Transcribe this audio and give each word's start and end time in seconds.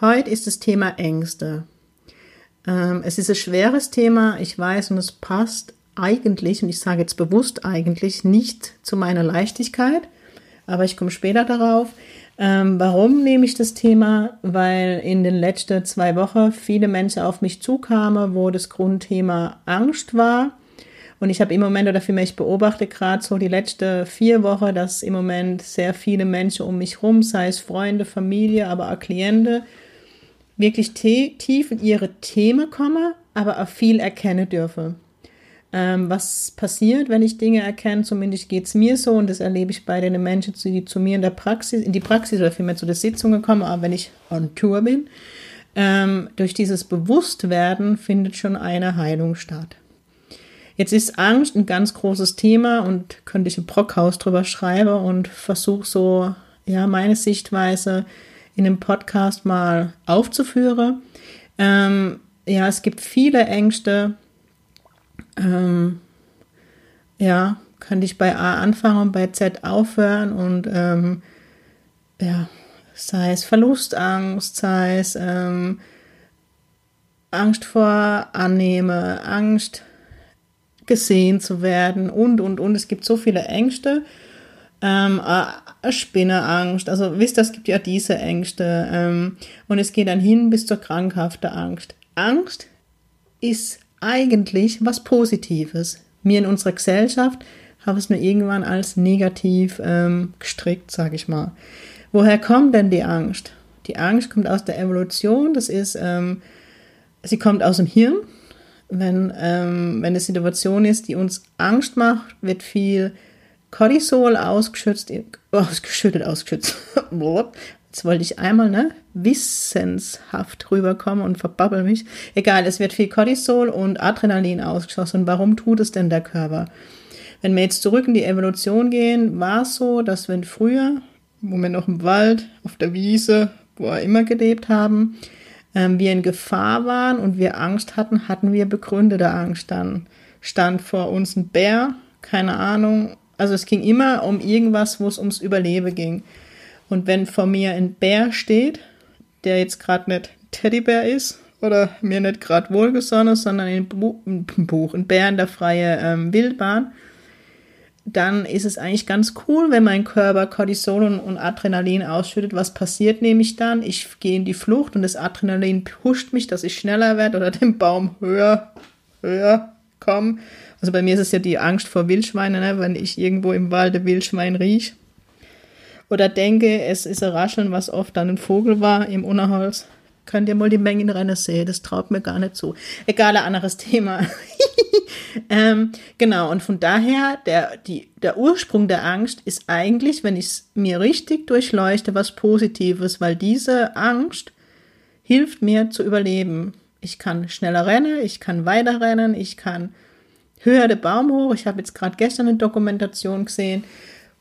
Heute 0.00 0.28
ist 0.28 0.48
das 0.48 0.58
Thema 0.58 0.98
Ängste. 0.98 1.62
Ähm, 2.66 3.02
es 3.04 3.16
ist 3.18 3.30
ein 3.30 3.36
schweres 3.36 3.90
Thema, 3.90 4.38
ich 4.40 4.58
weiß, 4.58 4.90
und 4.90 4.98
es 4.98 5.12
passt 5.12 5.72
eigentlich, 5.94 6.64
und 6.64 6.68
ich 6.68 6.80
sage 6.80 7.02
jetzt 7.02 7.16
bewusst 7.16 7.64
eigentlich, 7.64 8.24
nicht 8.24 8.72
zu 8.82 8.96
meiner 8.96 9.22
Leichtigkeit, 9.22 10.02
aber 10.66 10.84
ich 10.84 10.96
komme 10.96 11.12
später 11.12 11.44
darauf. 11.44 11.90
Ähm, 12.38 12.80
warum 12.80 13.22
nehme 13.22 13.44
ich 13.44 13.54
das 13.54 13.74
Thema? 13.74 14.36
Weil 14.42 15.00
in 15.04 15.22
den 15.22 15.36
letzten 15.36 15.84
zwei 15.84 16.16
Wochen 16.16 16.50
viele 16.50 16.88
Menschen 16.88 17.22
auf 17.22 17.40
mich 17.40 17.62
zukamen, 17.62 18.34
wo 18.34 18.50
das 18.50 18.70
Grundthema 18.70 19.60
Angst 19.64 20.14
war. 20.14 20.58
Und 21.20 21.30
ich 21.30 21.40
habe 21.40 21.54
im 21.54 21.60
Moment 21.60 21.88
oder 21.88 22.00
für 22.00 22.12
mich 22.12 22.34
beobachte 22.34 22.88
gerade 22.88 23.22
so 23.22 23.38
die 23.38 23.46
letzten 23.46 24.06
vier 24.06 24.42
Wochen, 24.42 24.74
dass 24.74 25.04
im 25.04 25.12
Moment 25.12 25.62
sehr 25.62 25.94
viele 25.94 26.24
Menschen 26.24 26.66
um 26.66 26.78
mich 26.78 27.00
rum, 27.00 27.22
sei 27.22 27.46
es 27.46 27.60
Freunde, 27.60 28.04
Familie, 28.04 28.66
aber 28.66 28.90
auch 28.90 28.98
Klienten, 28.98 29.62
wirklich 30.56 30.92
tief 30.92 31.70
in 31.70 31.82
ihre 31.82 32.12
Themen 32.20 32.70
komme, 32.70 33.14
aber 33.34 33.60
auch 33.60 33.68
viel 33.68 34.00
erkennen 34.00 34.48
dürfe. 34.48 34.94
Ähm, 35.72 36.08
was 36.08 36.52
passiert, 36.52 37.08
wenn 37.08 37.22
ich 37.22 37.36
Dinge 37.36 37.60
erkenne, 37.60 38.04
zumindest 38.04 38.48
geht 38.48 38.66
es 38.66 38.74
mir 38.74 38.96
so 38.96 39.12
und 39.14 39.28
das 39.28 39.40
erlebe 39.40 39.72
ich 39.72 39.84
bei 39.84 40.00
den 40.00 40.22
Menschen, 40.22 40.54
die 40.54 40.84
zu 40.84 41.00
mir 41.00 41.16
in 41.16 41.22
der 41.22 41.30
Praxis, 41.30 41.82
in 41.84 41.90
die 41.90 41.98
Praxis 41.98 42.38
oder 42.38 42.52
vielmehr 42.52 42.76
zu 42.76 42.86
der 42.86 42.94
Sitzung 42.94 43.42
kommen, 43.42 43.62
aber 43.62 43.82
wenn 43.82 43.92
ich 43.92 44.12
on 44.30 44.54
Tour 44.54 44.82
bin, 44.82 45.08
ähm, 45.74 46.30
durch 46.36 46.54
dieses 46.54 46.84
Bewusstwerden 46.84 47.96
findet 47.96 48.36
schon 48.36 48.54
eine 48.54 48.94
Heilung 48.94 49.34
statt. 49.34 49.74
Jetzt 50.76 50.92
ist 50.92 51.18
Angst 51.18 51.56
ein 51.56 51.66
ganz 51.66 51.94
großes 51.94 52.36
Thema 52.36 52.80
und 52.80 53.24
könnte 53.24 53.48
ich 53.48 53.58
im 53.58 53.66
Brockhaus 53.66 54.18
drüber 54.18 54.44
schreiben 54.44 55.04
und 55.04 55.26
versuche 55.26 55.86
so, 55.86 56.34
ja, 56.66 56.86
meine 56.86 57.16
Sichtweise 57.16 58.06
in 58.56 58.64
dem 58.64 58.78
Podcast 58.78 59.44
mal 59.44 59.92
aufzuführen. 60.06 61.02
Ähm, 61.58 62.20
ja, 62.46 62.68
es 62.68 62.82
gibt 62.82 63.00
viele 63.00 63.44
Ängste. 63.44 64.14
Ähm, 65.36 66.00
ja, 67.18 67.56
könnte 67.80 68.04
ich 68.04 68.18
bei 68.18 68.36
A 68.36 68.54
anfangen 68.54 69.00
und 69.00 69.12
bei 69.12 69.26
Z 69.28 69.64
aufhören 69.64 70.32
und 70.32 70.66
ähm, 70.70 71.22
ja, 72.20 72.48
sei 72.94 73.32
es 73.32 73.44
Verlustangst, 73.44 74.56
sei 74.56 74.98
es 74.98 75.16
ähm, 75.16 75.80
Angst 77.30 77.64
vor 77.64 78.28
Annehme, 78.32 79.22
Angst 79.24 79.82
gesehen 80.86 81.40
zu 81.40 81.62
werden 81.62 82.10
und, 82.10 82.40
und, 82.40 82.60
und. 82.60 82.74
Es 82.74 82.88
gibt 82.88 83.04
so 83.04 83.16
viele 83.16 83.44
Ängste 83.44 84.04
ähm, 84.84 85.18
äh, 85.26 85.90
Spinneangst. 85.90 86.90
Also 86.90 87.18
wisst 87.18 87.38
ihr, 87.38 87.42
es 87.42 87.52
gibt 87.52 87.68
ja 87.68 87.78
diese 87.78 88.16
Ängste. 88.18 88.88
Ähm, 88.92 89.38
und 89.66 89.78
es 89.78 89.92
geht 89.92 90.08
dann 90.08 90.20
hin 90.20 90.50
bis 90.50 90.66
zur 90.66 90.76
krankhaften 90.76 91.50
Angst. 91.50 91.94
Angst 92.14 92.66
ist 93.40 93.80
eigentlich 94.00 94.84
was 94.84 95.02
Positives. 95.02 96.04
Wir 96.22 96.38
in 96.38 96.46
unserer 96.46 96.72
Gesellschaft 96.72 97.44
haben 97.86 97.96
es 97.96 98.10
nur 98.10 98.18
irgendwann 98.18 98.62
als 98.62 98.96
negativ 98.96 99.80
ähm, 99.82 100.34
gestrickt, 100.38 100.90
sage 100.90 101.16
ich 101.16 101.28
mal. 101.28 101.52
Woher 102.12 102.38
kommt 102.38 102.74
denn 102.74 102.90
die 102.90 103.02
Angst? 103.02 103.52
Die 103.86 103.96
Angst 103.96 104.30
kommt 104.30 104.46
aus 104.46 104.66
der 104.66 104.78
Evolution. 104.78 105.54
Das 105.54 105.70
ist, 105.70 105.96
ähm, 106.00 106.42
sie 107.22 107.38
kommt 107.38 107.62
aus 107.62 107.78
dem 107.78 107.86
Hirn. 107.86 108.16
Wenn, 108.90 109.32
ähm, 109.36 110.02
wenn 110.02 110.12
eine 110.12 110.20
Situation 110.20 110.84
ist, 110.84 111.08
die 111.08 111.14
uns 111.14 111.42
Angst 111.56 111.96
macht, 111.96 112.36
wird 112.42 112.62
viel 112.62 113.12
Cortisol 113.74 114.36
ausgeschützt, 114.36 115.12
ausgeschüttet, 115.50 116.22
ausgeschüttet. 116.22 116.76
Jetzt 117.90 118.04
wollte 118.04 118.22
ich 118.22 118.38
einmal, 118.38 118.70
ne, 118.70 118.92
wissenshaft 119.14 120.70
rüberkommen 120.70 121.24
und 121.24 121.38
verbabbel 121.38 121.82
mich. 121.82 122.04
Egal, 122.36 122.66
es 122.66 122.78
wird 122.78 122.92
viel 122.92 123.08
Cortisol 123.08 123.68
und 123.68 124.00
Adrenalin 124.00 124.60
ausgeschossen. 124.60 125.26
Warum 125.26 125.56
tut 125.56 125.80
es 125.80 125.90
denn 125.90 126.08
der 126.08 126.20
Körper? 126.20 126.66
Wenn 127.42 127.56
wir 127.56 127.64
jetzt 127.64 127.82
zurück 127.82 128.06
in 128.06 128.14
die 128.14 128.22
Evolution 128.22 128.90
gehen, 128.90 129.40
war 129.40 129.62
es 129.62 129.74
so, 129.74 130.02
dass 130.02 130.28
wenn 130.28 130.44
früher, 130.44 131.02
wo 131.40 131.56
wir 131.56 131.68
noch 131.68 131.88
im 131.88 132.04
Wald, 132.04 132.48
auf 132.62 132.76
der 132.76 132.92
Wiese, 132.92 133.50
wo 133.74 133.86
wir 133.86 134.02
immer 134.02 134.22
gelebt 134.22 134.68
haben, 134.68 135.16
ähm, 135.74 135.98
wir 135.98 136.12
in 136.12 136.22
Gefahr 136.22 136.86
waren 136.86 137.18
und 137.18 137.38
wir 137.38 137.58
Angst 137.58 137.96
hatten, 137.96 138.28
hatten 138.28 138.52
wir 138.52 138.66
begründete 138.66 139.30
Angst. 139.30 139.72
Dann 139.72 140.06
stand 140.40 140.80
vor 140.80 141.10
uns 141.10 141.34
ein 141.34 141.48
Bär, 141.48 141.94
keine 142.22 142.56
Ahnung, 142.56 143.16
also 143.36 143.54
es 143.54 143.66
ging 143.66 143.82
immer 143.82 144.22
um 144.24 144.40
irgendwas, 144.40 145.00
wo 145.00 145.08
es 145.08 145.18
ums 145.18 145.40
Überleben 145.40 145.94
ging. 145.94 146.22
Und 146.88 147.06
wenn 147.06 147.26
vor 147.26 147.46
mir 147.46 147.72
ein 147.72 147.94
Bär 147.94 148.32
steht, 148.32 148.80
der 149.44 149.58
jetzt 149.58 149.78
gerade 149.78 150.10
nicht 150.10 150.30
Teddybär 150.50 151.08
ist 151.08 151.40
oder 151.60 151.90
mir 152.00 152.20
nicht 152.20 152.40
gerade 152.40 152.72
wohlgesonnen, 152.72 153.36
sondern 153.36 153.66
ein, 153.66 153.88
ein 154.26 154.66
Buch, 154.66 154.94
ein 154.94 155.06
Bär 155.06 155.28
in 155.28 155.36
der 155.36 155.48
freien 155.48 155.98
ähm, 156.02 156.32
Wildbahn, 156.32 156.92
dann 158.06 158.44
ist 158.44 158.66
es 158.66 158.76
eigentlich 158.76 159.06
ganz 159.06 159.32
cool, 159.48 159.70
wenn 159.70 159.82
mein 159.82 160.04
Körper 160.04 160.46
Cortisol 160.46 161.04
und, 161.04 161.38
Adrenalin 161.38 162.02
ausschüttet. 162.02 162.52
Was 162.52 162.74
passiert 162.74 163.22
nämlich 163.22 163.56
dann? 163.56 163.82
Ich 163.82 164.20
gehe 164.20 164.36
in 164.36 164.44
die 164.44 164.52
Flucht 164.52 164.94
und 164.94 165.02
das 165.02 165.16
Adrenalin 165.16 165.84
pusht 165.84 166.34
mich, 166.34 166.46
dass 166.46 166.64
ich 166.64 166.78
schneller 166.78 167.16
werde 167.16 167.38
oder 167.38 167.50
den 167.50 167.78
Baum 167.78 168.16
höher, 168.20 168.72
höher 169.22 169.73
komme. 170.04 170.38
Also 170.80 170.92
bei 170.92 171.02
mir 171.02 171.14
ist 171.14 171.20
es 171.20 171.32
ja 171.32 171.38
die 171.38 171.58
Angst 171.58 171.88
vor 171.88 172.08
Wildschweinen, 172.08 172.60
ne? 172.60 172.78
wenn 172.78 172.94
ich 172.94 173.18
irgendwo 173.18 173.52
im 173.52 173.70
Walde 173.70 174.04
Wildschwein 174.04 174.56
rieche. 174.56 174.92
Oder 176.10 176.28
denke, 176.28 176.82
es 176.82 177.06
ist 177.06 177.22
ein 177.22 177.30
Rascheln, 177.30 177.72
was 177.72 177.90
oft 177.90 178.16
dann 178.16 178.28
ein 178.28 178.38
Vogel 178.38 178.80
war 178.80 179.08
im 179.08 179.24
Unterholz. 179.24 179.86
Könnt 180.26 180.48
ihr 180.48 180.54
mal 180.54 180.70
die 180.70 180.78
Mengen 180.78 181.10
rennen 181.10 181.36
sehen, 181.36 181.66
das 181.66 181.82
traut 181.82 182.10
mir 182.10 182.20
gar 182.20 182.38
nicht 182.38 182.56
zu. 182.56 182.74
Egal, 183.06 183.36
ein 183.36 183.44
anderes 183.44 183.76
Thema. 183.76 184.20
ähm, 185.50 185.92
genau, 186.16 186.50
und 186.50 186.62
von 186.62 186.80
daher, 186.80 187.38
der, 187.44 187.76
die, 187.76 188.08
der 188.22 188.38
Ursprung 188.38 188.88
der 188.88 189.04
Angst 189.04 189.42
ist 189.44 189.64
eigentlich, 189.66 190.24
wenn 190.24 190.36
ich 190.36 190.46
es 190.46 190.70
mir 190.74 191.00
richtig 191.00 191.46
durchleuchte, 191.46 192.14
was 192.14 192.36
Positives, 192.36 193.20
weil 193.20 193.36
diese 193.36 193.96
Angst 193.96 194.52
hilft 195.22 195.60
mir 195.60 195.90
zu 195.90 196.02
überleben. 196.02 196.74
Ich 197.04 197.18
kann 197.18 197.50
schneller 197.50 197.86
rennen, 197.86 198.18
ich 198.22 198.40
kann 198.40 198.64
weiter 198.64 199.00
rennen, 199.00 199.34
ich 199.34 199.58
kann 199.58 199.94
höher 200.60 200.88
der 200.88 200.96
Baum 200.96 201.30
hoch. 201.30 201.54
Ich 201.54 201.66
habe 201.66 201.78
jetzt 201.78 201.94
gerade 201.94 202.16
gestern 202.16 202.48
eine 202.48 202.56
Dokumentation 202.56 203.44
gesehen, 203.44 203.84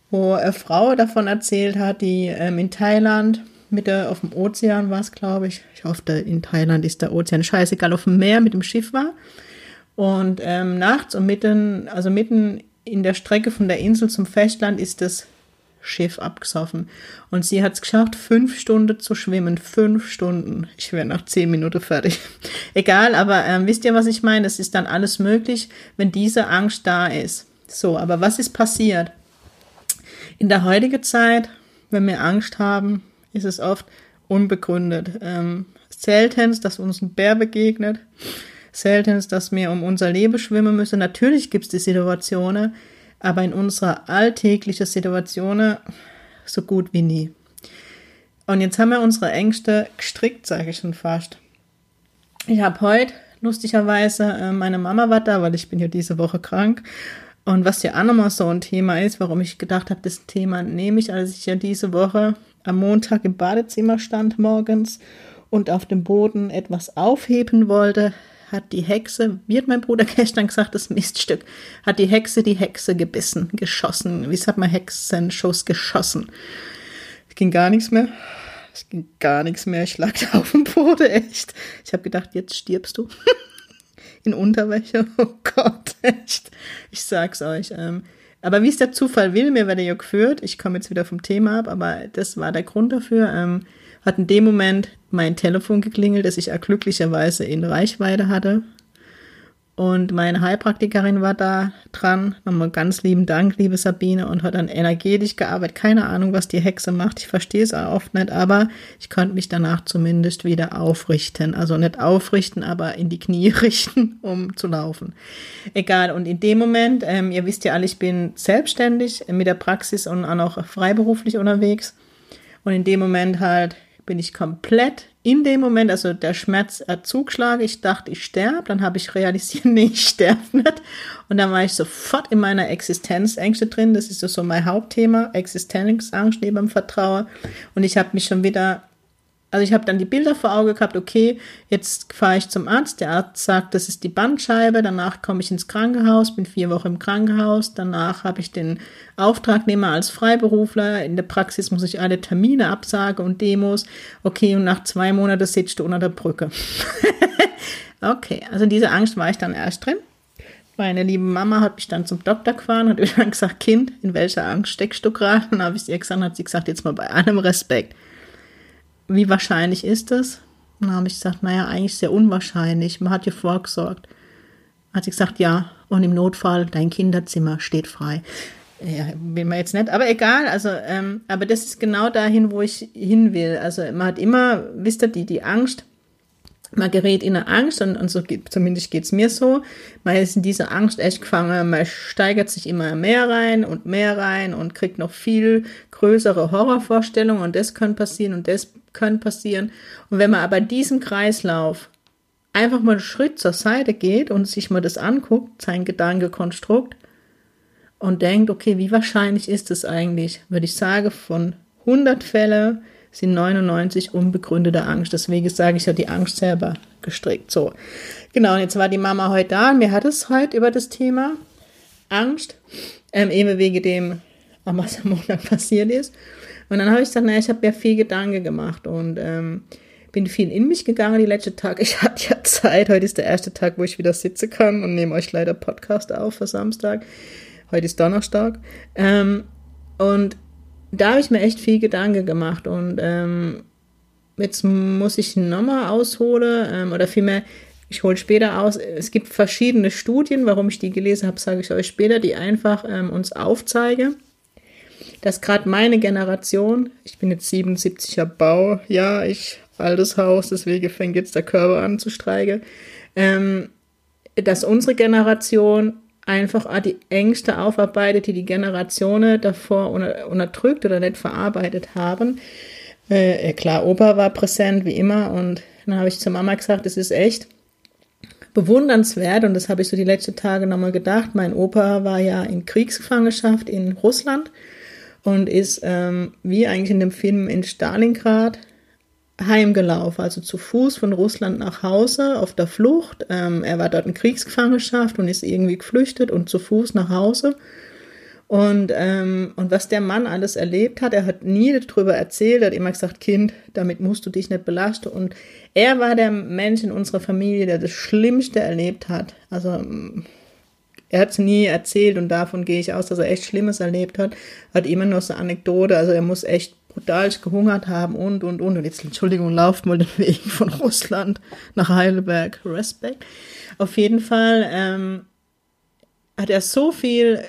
wo 0.10 0.34
eine 0.34 0.54
Frau 0.54 0.96
davon 0.96 1.28
erzählt 1.28 1.76
hat, 1.76 2.02
die 2.02 2.28
ähm, 2.28 2.58
in 2.58 2.72
Thailand 2.72 3.42
mit 3.70 3.88
der, 3.88 4.10
auf 4.10 4.22
dem 4.22 4.32
Ozean 4.32 4.90
war 4.90 5.02
es, 5.02 5.12
glaube 5.12 5.48
ich. 5.48 5.62
Ich 5.76 5.84
hoffe, 5.84 6.14
in 6.14 6.42
Thailand 6.42 6.86
ist 6.86 7.02
der 7.02 7.12
Ozean 7.12 7.44
scheißegal, 7.44 7.92
auf 7.92 8.06
dem 8.06 8.18
Meer 8.18 8.40
mit 8.40 8.54
dem 8.54 8.64
Schiff 8.64 8.94
war. 8.94 9.14
Und 9.96 10.40
ähm, 10.42 10.80
nachts 10.80 11.16
und 11.16 11.26
mitten, 11.26 11.90
also 11.90 12.10
mitten 12.10 12.64
in 12.86 13.04
der 13.04 13.14
Strecke 13.14 13.52
von 13.52 13.68
der 13.68 13.80
Insel 13.80 14.10
zum 14.10 14.26
Festland 14.26 14.80
ist 14.80 15.02
das 15.02 15.28
Schiff 15.84 16.18
abgesoffen. 16.18 16.90
Und 17.30 17.46
sie 17.46 17.62
hat 17.62 17.74
es 17.74 17.82
geschafft, 17.82 18.16
fünf 18.16 18.58
Stunden 18.58 19.00
zu 19.00 19.16
schwimmen. 19.16 19.58
Fünf 19.58 20.10
Stunden. 20.10 20.68
Ich 20.78 20.94
wäre 20.94 21.06
nach 21.06 21.26
zehn 21.26 21.52
Minuten 21.52 21.82
fertig. 21.82 22.20
Egal, 22.74 23.14
aber 23.14 23.46
ähm, 23.46 23.68
wisst 23.68 23.86
ihr, 23.86 23.94
was 23.94 24.08
ich 24.08 24.24
meine? 24.24 24.48
Es 24.48 24.60
ist 24.60 24.74
dann 24.74 24.88
alles 24.88 25.20
möglich, 25.20 25.70
wenn 25.98 26.12
diese 26.12 26.48
Angst 26.48 26.88
da 26.88 27.08
ist. 27.08 27.48
So, 27.68 27.98
aber 27.98 28.22
was 28.22 28.40
ist 28.40 28.52
passiert? 28.52 29.12
In 30.38 30.50
der 30.50 30.64
heutigen 30.64 31.04
Zeit, 31.04 31.50
wenn 31.92 32.08
wir 32.08 32.22
Angst 32.22 32.60
haben, 32.60 33.04
ist 33.34 33.46
es 33.46 33.60
oft 33.60 33.86
unbegründet. 34.28 35.20
Ähm, 35.22 35.66
selten, 35.90 36.60
dass 36.62 36.80
uns 36.80 37.02
ein 37.02 37.14
Bär 37.14 37.36
begegnet. 37.36 38.00
Selten, 38.72 39.22
dass 39.30 39.52
wir 39.52 39.70
um 39.70 39.84
unser 39.84 40.12
Leben 40.12 40.40
schwimmen 40.40 40.76
müssen. 40.76 41.00
Natürlich 41.00 41.52
gibt 41.52 41.66
es 41.66 41.72
die 41.72 41.80
Situationen, 41.80 42.74
aber 43.24 43.42
in 43.42 43.54
unserer 43.54 44.08
alltäglichen 44.08 44.86
Situation 44.86 45.78
so 46.46 46.62
gut 46.62 46.94
wie 46.94 47.02
nie. 47.02 47.32
Und 48.46 48.62
jetzt 48.62 48.78
haben 48.78 48.90
wir 48.90 49.02
unsere 49.02 49.32
Ängste 49.32 49.88
gestrickt, 49.98 50.46
sage 50.46 50.70
ich 50.70 50.78
schon 50.78 50.94
fast. 50.94 51.38
Ich 52.46 52.60
habe 52.60 52.82
heute 52.82 53.14
lustigerweise, 53.40 54.24
äh, 54.26 54.52
meine 54.52 54.78
Mama 54.78 55.10
war 55.10 55.22
da, 55.22 55.42
weil 55.42 55.56
ich 55.56 55.70
bin 55.70 55.80
ja 55.80 55.88
diese 55.88 56.18
Woche 56.18 56.40
krank. 56.40 56.84
Und 57.46 57.66
was 57.66 57.84
ja 57.84 58.00
auch 58.00 58.04
nochmal 58.04 58.30
so 58.30 58.48
ein 58.48 58.62
Thema 58.62 59.02
ist, 59.02 59.20
warum 59.20 59.42
ich 59.42 59.58
gedacht 59.58 59.90
habe, 59.90 60.02
das 60.02 60.26
Thema 60.26 60.64
nehme 60.64 61.00
ich, 61.00 61.12
als 61.12 61.32
ich 61.32 61.46
ja 61.46 61.56
diese 61.56 61.92
Woche 61.94 62.36
am 62.64 62.78
Montag 62.78 63.26
im 63.26 63.36
Badezimmer 63.36 64.00
stand 64.00 64.40
morgens 64.40 65.00
und 65.50 65.70
auf 65.70 65.86
dem 65.86 66.04
Boden 66.04 66.50
etwas 66.50 66.96
aufheben 66.96 67.68
wollte, 67.68 68.14
hat 68.54 68.72
die 68.72 68.82
Hexe, 68.82 69.40
wie 69.48 69.58
hat 69.58 69.68
mein 69.68 69.82
Bruder 69.82 70.06
gestern 70.16 70.48
gesagt, 70.48 70.76
das 70.76 70.90
Miststück, 70.90 71.44
hat 71.86 72.00
die 72.00 72.06
Hexe 72.06 72.44
die 72.44 72.54
Hexe 72.54 72.96
gebissen, 72.96 73.50
geschossen. 73.54 74.30
Wie 74.30 74.38
sagt 74.38 74.58
man 74.58 74.70
Hexenschuss 74.70 75.66
geschossen? 75.66 76.32
Es 77.28 77.36
ging 77.36 77.52
gar 77.52 77.70
nichts 77.70 77.92
mehr. 77.92 78.08
Es 78.74 78.88
ging 78.90 79.08
gar 79.20 79.44
nichts 79.44 79.66
mehr. 79.66 79.84
Ich 79.84 79.98
lag 79.98 80.14
da 80.32 80.40
auf 80.40 80.52
dem 80.52 80.64
Boden, 80.64 81.08
echt. 81.08 81.54
Ich 81.86 81.94
habe 81.94 82.04
gedacht, 82.04 82.30
jetzt 82.34 82.56
stirbst 82.56 82.98
du. 82.98 83.10
In 84.24 84.34
Unterwäsche. 84.34 85.06
Oh 85.18 85.34
Gott, 85.56 85.96
echt. 86.02 86.52
Ich 86.92 87.04
sag's 87.04 87.42
euch. 87.42 87.74
Ähm, 87.76 88.04
aber 88.42 88.62
wie 88.62 88.70
es 88.70 88.78
der 88.78 88.92
Zufall 88.92 89.34
will, 89.34 89.52
mir 89.52 89.68
werde 89.68 89.82
ja 89.82 89.94
geführt. 89.96 90.42
Ich 90.44 90.58
komme 90.58 90.78
jetzt 90.78 90.90
wieder 90.90 91.06
vom 91.06 91.22
Thema 91.22 91.60
ab, 91.60 91.68
aber 91.68 92.08
das 92.12 92.38
war 92.38 92.52
der 92.52 92.64
Grund 92.64 92.92
dafür. 92.94 93.32
Ähm, 93.34 93.66
hat 94.06 94.18
in 94.18 94.28
dem 94.28 94.44
Moment 94.44 94.90
mein 95.12 95.36
Telefon 95.36 95.82
geklingelt, 95.82 96.26
das 96.26 96.38
ich 96.38 96.48
ja 96.48 96.58
glücklicherweise 96.58 97.46
in 97.46 97.64
Reichweite 97.64 98.28
hatte. 98.28 98.64
Und 99.76 100.12
meine 100.12 100.42
Heilpraktikerin 100.42 101.22
war 101.22 101.34
da 101.34 101.72
dran. 101.92 102.36
Nochmal 102.46 102.70
ganz 102.70 103.02
lieben 103.02 103.26
Dank, 103.26 103.58
liebe 103.58 103.76
Sabine, 103.76 104.28
und 104.28 104.44
hat 104.44 104.54
dann 104.54 104.68
energetisch 104.68 105.36
gearbeitet. 105.36 105.76
Keine 105.76 106.06
Ahnung, 106.06 106.32
was 106.32 106.48
die 106.48 106.60
Hexe 106.60 106.92
macht. 106.92 107.22
Ich 107.22 107.28
verstehe 107.28 107.64
es 107.64 107.74
auch 107.74 107.92
oft 107.92 108.14
nicht, 108.14 108.30
aber 108.30 108.68
ich 109.00 109.10
konnte 109.10 109.34
mich 109.34 109.50
danach 109.50 109.84
zumindest 109.84 110.46
wieder 110.46 110.80
aufrichten. 110.80 111.56
Also 111.56 111.76
nicht 111.78 112.00
aufrichten, 112.00 112.62
aber 112.62 112.96
in 112.96 113.10
die 113.10 113.18
Knie 113.18 113.50
richten, 113.62 114.20
um 114.22 114.56
zu 114.56 114.68
laufen. 114.68 115.14
Egal. 115.74 116.12
Und 116.12 116.28
in 116.28 116.40
dem 116.40 116.60
Moment, 116.60 117.04
ähm, 117.08 117.32
ihr 117.32 117.48
wisst 117.48 117.66
ja 117.66 117.74
alle, 117.74 117.86
ich 117.86 117.98
bin 117.98 118.34
selbstständig 118.36 119.26
mit 119.30 119.48
der 119.48 119.56
Praxis 119.56 120.06
und 120.06 120.24
auch 120.24 120.36
noch 120.36 120.64
freiberuflich 120.68 121.38
unterwegs. 121.38 121.96
Und 122.64 122.74
in 122.74 122.84
dem 122.84 123.00
Moment 123.00 123.40
halt 123.40 123.76
bin 124.06 124.20
ich 124.20 124.34
komplett 124.34 125.06
in 125.24 125.46
dem 125.46 125.62
Moment, 125.62 125.90
also 125.90 126.12
der 126.14 126.34
Schmerz 126.34 126.84
hat 126.86 127.08
zugeschlagen, 127.08 127.64
ich 127.64 127.80
dachte, 127.80 128.12
ich 128.12 128.26
sterbe, 128.26 128.64
dann 128.68 128.82
habe 128.82 128.98
ich 128.98 129.16
realisiert, 129.16 129.66
nee, 129.66 129.90
ich 129.94 130.08
sterbe 130.08 130.42
nicht. 130.52 130.82
Und 131.30 131.38
dann 131.38 131.52
war 131.52 131.64
ich 131.64 131.74
sofort 131.74 132.30
in 132.32 132.40
meiner 132.40 132.70
Existenzängste 132.70 133.68
drin, 133.68 133.94
das 133.94 134.08
ist 134.08 134.20
so 134.20 134.44
mein 134.44 134.66
Hauptthema, 134.66 135.32
Existenzangst 135.34 136.42
neben 136.42 136.58
dem 136.58 136.68
Vertrauen. 136.68 137.28
Und 137.74 137.84
ich 137.84 137.98
habe 137.98 138.10
mich 138.12 138.26
schon 138.26 138.44
wieder 138.44 138.84
also 139.54 139.64
ich 139.64 139.72
habe 139.72 139.86
dann 139.86 140.00
die 140.00 140.06
Bilder 140.06 140.34
vor 140.34 140.52
Auge 140.52 140.74
gehabt, 140.74 140.98
okay, 140.98 141.40
jetzt 141.70 142.12
fahre 142.12 142.38
ich 142.38 142.50
zum 142.50 142.68
Arzt, 142.68 143.02
der 143.02 143.12
Arzt 143.12 143.46
sagt, 143.46 143.76
das 143.76 143.88
ist 143.88 144.04
die 144.04 144.10
Bandscheibe, 144.10 144.82
danach 144.82 145.22
komme 145.22 145.42
ich 145.42 145.52
ins 145.52 145.68
Krankenhaus, 145.68 146.36
bin 146.36 146.48
vier 146.48 146.72
Wochen 146.72 146.88
im 146.88 147.00
Krankenhaus, 147.00 147.76
danach 147.76 148.24
habe 148.24 148.42
ich 148.42 148.52
den 148.52 148.80
Auftragnehmer 149.16 149.90
als 149.90 150.10
Freiberufler, 150.10 151.06
in 151.06 151.16
der 151.16 151.24
Praxis 151.24 151.70
muss 151.70 151.84
ich 151.84 152.02
alle 152.02 152.20
Termine 152.20 152.70
absagen 152.70 153.24
und 153.24 153.42
Demos, 153.42 153.86
okay, 154.24 154.56
und 154.56 154.64
nach 154.64 154.86
zwei 154.86 155.14
Monaten 155.14 155.46
sitzt 155.46 155.78
du 155.78 155.86
unter 155.86 156.00
der 156.00 156.10
Brücke. 156.10 156.50
okay, 158.02 158.42
also 158.52 158.64
in 158.64 158.72
dieser 158.72 158.92
Angst 158.92 159.18
war 159.18 159.30
ich 159.30 159.38
dann 159.38 159.54
erst 159.54 159.86
drin. 159.86 159.98
Meine 160.78 161.04
liebe 161.04 161.24
Mama 161.24 161.60
hat 161.60 161.76
mich 161.76 161.88
dann 161.88 162.08
zum 162.08 162.24
Doktor 162.24 162.54
gefahren, 162.54 162.90
hat 162.90 162.98
mir 162.98 163.06
dann 163.06 163.30
gesagt, 163.30 163.60
Kind, 163.60 163.92
in 164.02 164.16
welcher 164.16 164.48
Angst 164.48 164.72
steckst 164.72 165.06
du 165.06 165.12
gerade? 165.12 165.46
Dann 165.52 165.62
habe 165.62 165.78
ich 165.78 165.88
ihr 165.88 166.00
gesagt, 166.00 166.24
hat 166.24 166.36
sie 166.36 166.44
gesagt, 166.44 166.68
jetzt 166.68 166.84
mal 166.84 166.94
bei 166.94 167.08
allem 167.12 167.38
Respekt 167.38 167.96
wie 169.08 169.30
wahrscheinlich 169.30 169.86
ist 169.86 170.12
das? 170.12 170.40
Und 170.80 170.88
dann 170.88 170.96
habe 170.98 171.08
ich 171.08 171.16
gesagt, 171.16 171.44
naja, 171.44 171.68
eigentlich 171.68 171.98
sehr 171.98 172.12
unwahrscheinlich. 172.12 173.02
Man 173.02 173.12
hat 173.12 173.26
dir 173.26 173.32
vorgesorgt. 173.32 174.08
Hat 174.94 175.06
sie 175.06 175.12
gesagt, 175.12 175.40
ja, 175.40 175.72
und 175.90 176.04
im 176.04 176.14
Notfall, 176.14 176.66
dein 176.66 176.90
Kinderzimmer 176.90 177.60
steht 177.60 177.88
frei. 177.88 178.22
Ja, 178.84 179.14
will 179.16 179.46
man 179.46 179.60
jetzt 179.60 179.74
nicht, 179.74 179.90
aber 179.90 180.10
egal, 180.10 180.46
also, 180.48 180.68
ähm, 180.70 181.22
aber 181.30 181.46
das 181.46 181.64
ist 181.64 181.80
genau 181.80 182.10
dahin, 182.10 182.52
wo 182.52 182.62
ich 182.62 182.90
hin 182.94 183.34
will. 183.34 183.58
Also 183.58 183.82
man 183.94 184.08
hat 184.08 184.20
immer, 184.20 184.66
wisst 184.76 185.02
ihr, 185.04 185.08
die, 185.08 185.26
die 185.26 185.42
Angst, 185.42 185.86
man 186.76 186.92
gerät 186.92 187.24
in 187.24 187.36
eine 187.36 187.48
Angst 187.48 187.82
und, 187.82 187.96
und 187.96 188.10
so 188.10 188.22
geht, 188.24 188.52
zumindest 188.52 188.92
geht's 188.92 189.12
mir 189.12 189.30
so. 189.30 189.62
Man 190.04 190.18
ist 190.18 190.36
in 190.36 190.42
dieser 190.42 190.72
Angst 190.72 191.00
echt 191.00 191.22
gefangen, 191.22 191.70
man 191.70 191.86
steigert 191.86 192.50
sich 192.50 192.68
immer 192.68 192.96
mehr 192.96 193.30
rein 193.30 193.64
und 193.64 193.86
mehr 193.86 194.18
rein 194.18 194.54
und 194.54 194.76
kriegt 194.76 194.98
noch 194.98 195.12
viel 195.12 195.64
größere 195.92 196.52
Horrorvorstellungen 196.52 197.44
und 197.44 197.56
das 197.56 197.74
kann 197.74 197.96
passieren 197.96 198.34
und 198.34 198.48
das 198.48 198.74
kann 198.94 199.20
passieren. 199.20 199.72
Und 200.10 200.20
wenn 200.20 200.32
man 200.32 200.42
aber 200.42 200.62
diesem 200.62 201.00
Kreislauf 201.00 201.90
einfach 202.54 202.82
mal 202.82 202.94
einen 202.94 203.00
Schritt 203.02 203.40
zur 203.40 203.54
Seite 203.54 203.94
geht 203.94 204.32
und 204.32 204.46
sich 204.46 204.70
mal 204.70 204.82
das 204.82 204.98
anguckt, 204.98 205.62
sein 205.62 205.86
Gedankenkonstrukt, 205.86 206.96
und 208.04 208.22
denkt, 208.22 208.50
okay, 208.50 208.78
wie 208.78 208.92
wahrscheinlich 208.92 209.48
ist 209.48 209.72
es 209.72 209.86
eigentlich, 209.86 210.42
würde 210.50 210.66
ich 210.66 210.76
sagen, 210.76 211.10
von 211.10 211.56
100 211.86 212.22
Fällen 212.22 212.84
sind 213.14 213.34
99 213.34 214.14
unbegründete 214.14 214.84
Angst. 214.84 215.14
Deswegen 215.14 215.48
sage 215.48 215.78
ich 215.78 215.86
ja 215.86 215.94
die 215.94 216.10
Angst 216.10 216.36
selber 216.36 216.74
gestrickt. 217.02 217.50
So, 217.50 217.72
genau. 218.34 218.56
Und 218.56 218.60
jetzt 218.60 218.76
war 218.76 218.90
die 218.90 218.98
Mama 218.98 219.30
heute 219.30 219.52
da 219.52 219.72
und 219.72 219.78
mir 219.78 219.92
hat 219.92 220.04
es 220.04 220.28
heute 220.28 220.58
über 220.58 220.70
das 220.70 220.90
Thema 220.90 221.36
Angst, 222.10 222.58
ähm, 223.14 223.32
eben 223.32 223.58
wegen 223.58 223.82
dem, 223.82 224.22
was 224.66 225.00
am 225.00 225.12
Montag 225.12 225.42
passiert 225.50 225.90
ist. 225.90 226.14
Und 226.74 226.80
dann 226.80 226.90
habe 226.90 227.04
ich 227.04 227.10
gesagt, 227.10 227.28
naja, 227.28 227.38
ich 227.38 227.50
habe 227.50 227.64
ja 227.64 227.72
viel 227.72 227.96
Gedanken 227.96 228.44
gemacht 228.44 228.88
und 228.88 229.20
ähm, 229.20 229.62
bin 230.12 230.26
viel 230.26 230.52
in 230.52 230.68
mich 230.68 230.86
gegangen 230.86 231.20
die 231.20 231.28
letzten 231.28 231.56
Tage. 231.56 231.84
Ich 231.84 232.02
hatte 232.02 232.30
ja 232.34 232.44
Zeit. 232.44 232.90
Heute 232.90 233.06
ist 233.06 233.20
der 233.20 233.26
erste 233.26 233.54
Tag, 233.54 233.78
wo 233.78 233.84
ich 233.84 234.00
wieder 234.00 234.12
sitzen 234.12 234.50
kann 234.50 234.84
und 234.84 234.96
nehme 234.96 235.14
euch 235.14 235.32
leider 235.32 235.54
Podcast 235.54 236.12
auf 236.12 236.34
für 236.34 236.48
Samstag. 236.48 237.06
Heute 237.70 237.86
ist 237.86 238.00
Donnerstag. 238.00 238.58
Ähm, 238.96 239.44
und 240.00 240.36
da 240.92 241.12
habe 241.12 241.20
ich 241.20 241.30
mir 241.30 241.42
echt 241.42 241.60
viel 241.60 241.78
Gedanken 241.78 242.26
gemacht 242.26 242.66
und 242.66 242.98
ähm, 243.00 243.66
jetzt 244.38 244.64
muss 244.64 245.20
ich 245.20 245.38
nochmal 245.38 245.90
ausholen 245.90 246.68
ähm, 246.74 246.92
oder 246.92 247.06
vielmehr, 247.06 247.44
ich 247.90 248.02
hole 248.02 248.18
später 248.18 248.60
aus. 248.60 248.78
Es 248.78 249.12
gibt 249.12 249.28
verschiedene 249.28 249.92
Studien, 249.92 250.48
warum 250.48 250.70
ich 250.70 250.80
die 250.80 250.90
gelesen 250.90 251.28
habe, 251.28 251.40
sage 251.40 251.60
ich 251.60 251.70
euch 251.70 251.86
später, 251.86 252.18
die 252.18 252.34
einfach 252.34 252.84
ähm, 252.90 253.12
uns 253.12 253.32
aufzeigen, 253.32 254.16
dass 255.24 255.40
gerade 255.40 255.70
meine 255.70 256.00
Generation, 256.00 256.90
ich 257.06 257.18
bin 257.18 257.32
jetzt 257.32 257.52
77er 257.52 258.26
Bau, 258.26 258.82
ja, 258.90 259.24
ich 259.24 259.60
altes 259.78 260.18
Haus, 260.18 260.50
deswegen 260.50 260.90
fängt 260.90 261.16
jetzt 261.16 261.34
der 261.34 261.44
Körper 261.44 261.82
an 261.82 261.98
zu 261.98 262.10
streiken, 262.10 262.62
ähm, 263.16 263.70
dass 264.36 264.66
unsere 264.66 264.96
Generation 264.96 265.94
einfach 266.26 266.68
die 266.82 266.98
Ängste 267.10 267.58
aufarbeitet, 267.58 268.28
die 268.28 268.34
die 268.34 268.46
Generationen 268.46 269.40
davor 269.40 269.92
unterdrückt 269.92 270.86
oder 270.86 271.00
nicht 271.00 271.16
verarbeitet 271.16 271.96
haben. 271.96 272.40
Äh, 273.08 273.54
klar, 273.54 273.86
Opa 273.86 274.18
war 274.18 274.30
präsent 274.30 274.84
wie 274.84 274.98
immer 274.98 275.32
und 275.32 275.62
dann 275.86 275.98
habe 275.98 276.10
ich 276.10 276.20
zur 276.20 276.34
Mama 276.34 276.56
gesagt, 276.56 276.86
es 276.86 276.98
ist 276.98 277.12
echt 277.12 277.48
bewundernswert 278.54 279.46
und 279.46 279.54
das 279.54 279.70
habe 279.70 279.82
ich 279.82 279.88
so 279.88 279.96
die 279.96 280.04
letzten 280.04 280.36
Tage 280.36 280.68
nochmal 280.68 280.92
gedacht. 280.92 281.30
Mein 281.34 281.54
Opa 281.54 282.04
war 282.04 282.20
ja 282.20 282.44
in 282.44 282.66
Kriegsgefangenschaft 282.66 283.70
in 283.70 283.94
Russland 283.94 284.52
und 285.24 285.50
ist 285.50 285.82
ähm, 285.84 286.34
wie 286.44 286.68
eigentlich 286.68 286.92
in 286.92 287.00
dem 287.00 287.12
Film 287.12 287.48
in 287.48 287.64
Stalingrad 287.64 288.60
heimgelaufen, 289.42 290.24
also 290.24 290.42
zu 290.42 290.58
Fuß 290.58 290.98
von 290.98 291.14
Russland 291.14 291.60
nach 291.60 291.82
Hause 291.82 292.40
auf 292.40 292.54
der 292.54 292.68
Flucht. 292.68 293.26
Ähm, 293.30 293.64
er 293.64 293.80
war 293.80 293.90
dort 293.90 294.06
in 294.06 294.14
Kriegsgefangenschaft 294.14 295.18
und 295.18 295.28
ist 295.28 295.44
irgendwie 295.44 295.78
geflüchtet 295.78 296.30
und 296.30 296.50
zu 296.50 296.60
Fuß 296.60 296.94
nach 296.94 297.10
Hause. 297.10 297.56
Und, 298.48 298.92
ähm, 298.96 299.54
und 299.56 299.72
was 299.72 299.88
der 299.88 300.02
Mann 300.02 300.28
alles 300.28 300.56
erlebt 300.56 301.02
hat, 301.02 301.14
er 301.14 301.26
hat 301.26 301.44
nie 301.44 301.78
darüber 301.80 302.14
erzählt, 302.14 302.62
er 302.62 302.68
hat 302.68 302.74
immer 302.76 302.92
gesagt, 302.92 303.20
Kind, 303.20 303.54
damit 303.74 304.00
musst 304.00 304.26
du 304.26 304.30
dich 304.30 304.50
nicht 304.50 304.66
belasten. 304.66 305.10
Und 305.10 305.34
er 305.74 305.98
war 305.98 306.16
der 306.16 306.30
Mensch 306.30 306.84
in 306.84 306.92
unserer 306.92 307.20
Familie, 307.20 307.66
der 307.66 307.80
das 307.80 307.90
Schlimmste 307.90 308.60
erlebt 308.60 309.10
hat. 309.10 309.34
Also 309.50 309.82
er 311.14 311.20
hat 311.20 311.30
es 311.30 311.38
nie 311.38 311.66
erzählt 311.66 312.18
und 312.18 312.28
davon 312.28 312.66
gehe 312.66 312.80
ich 312.80 312.92
aus, 312.92 313.06
dass 313.06 313.20
er 313.20 313.30
echt 313.30 313.46
Schlimmes 313.46 313.80
erlebt 313.80 314.18
hat. 314.18 314.36
Hat 314.74 314.88
immer 314.88 315.06
nur 315.06 315.22
so 315.22 315.36
Anekdote, 315.36 315.96
also 315.96 316.12
er 316.12 316.24
muss 316.24 316.44
echt 316.44 316.76
brutal 316.90 317.30
gehungert 317.30 317.88
haben 317.88 318.16
und, 318.16 318.44
und, 318.44 318.64
und. 318.64 318.78
Und 318.78 318.84
jetzt, 318.84 319.04
Entschuldigung, 319.04 319.52
lauft 319.52 319.86
mal 319.86 320.00
den 320.00 320.08
Weg 320.18 320.42
von 320.42 320.70
Russland 320.70 321.40
nach 321.76 321.90
Heidelberg. 321.90 322.60
Respekt. 322.66 323.24
Auf 323.78 323.96
jeden 323.98 324.20
Fall 324.20 324.68
ähm, 324.72 325.26
hat 326.36 326.50
er 326.50 326.62
so 326.62 326.92
viel 326.92 327.44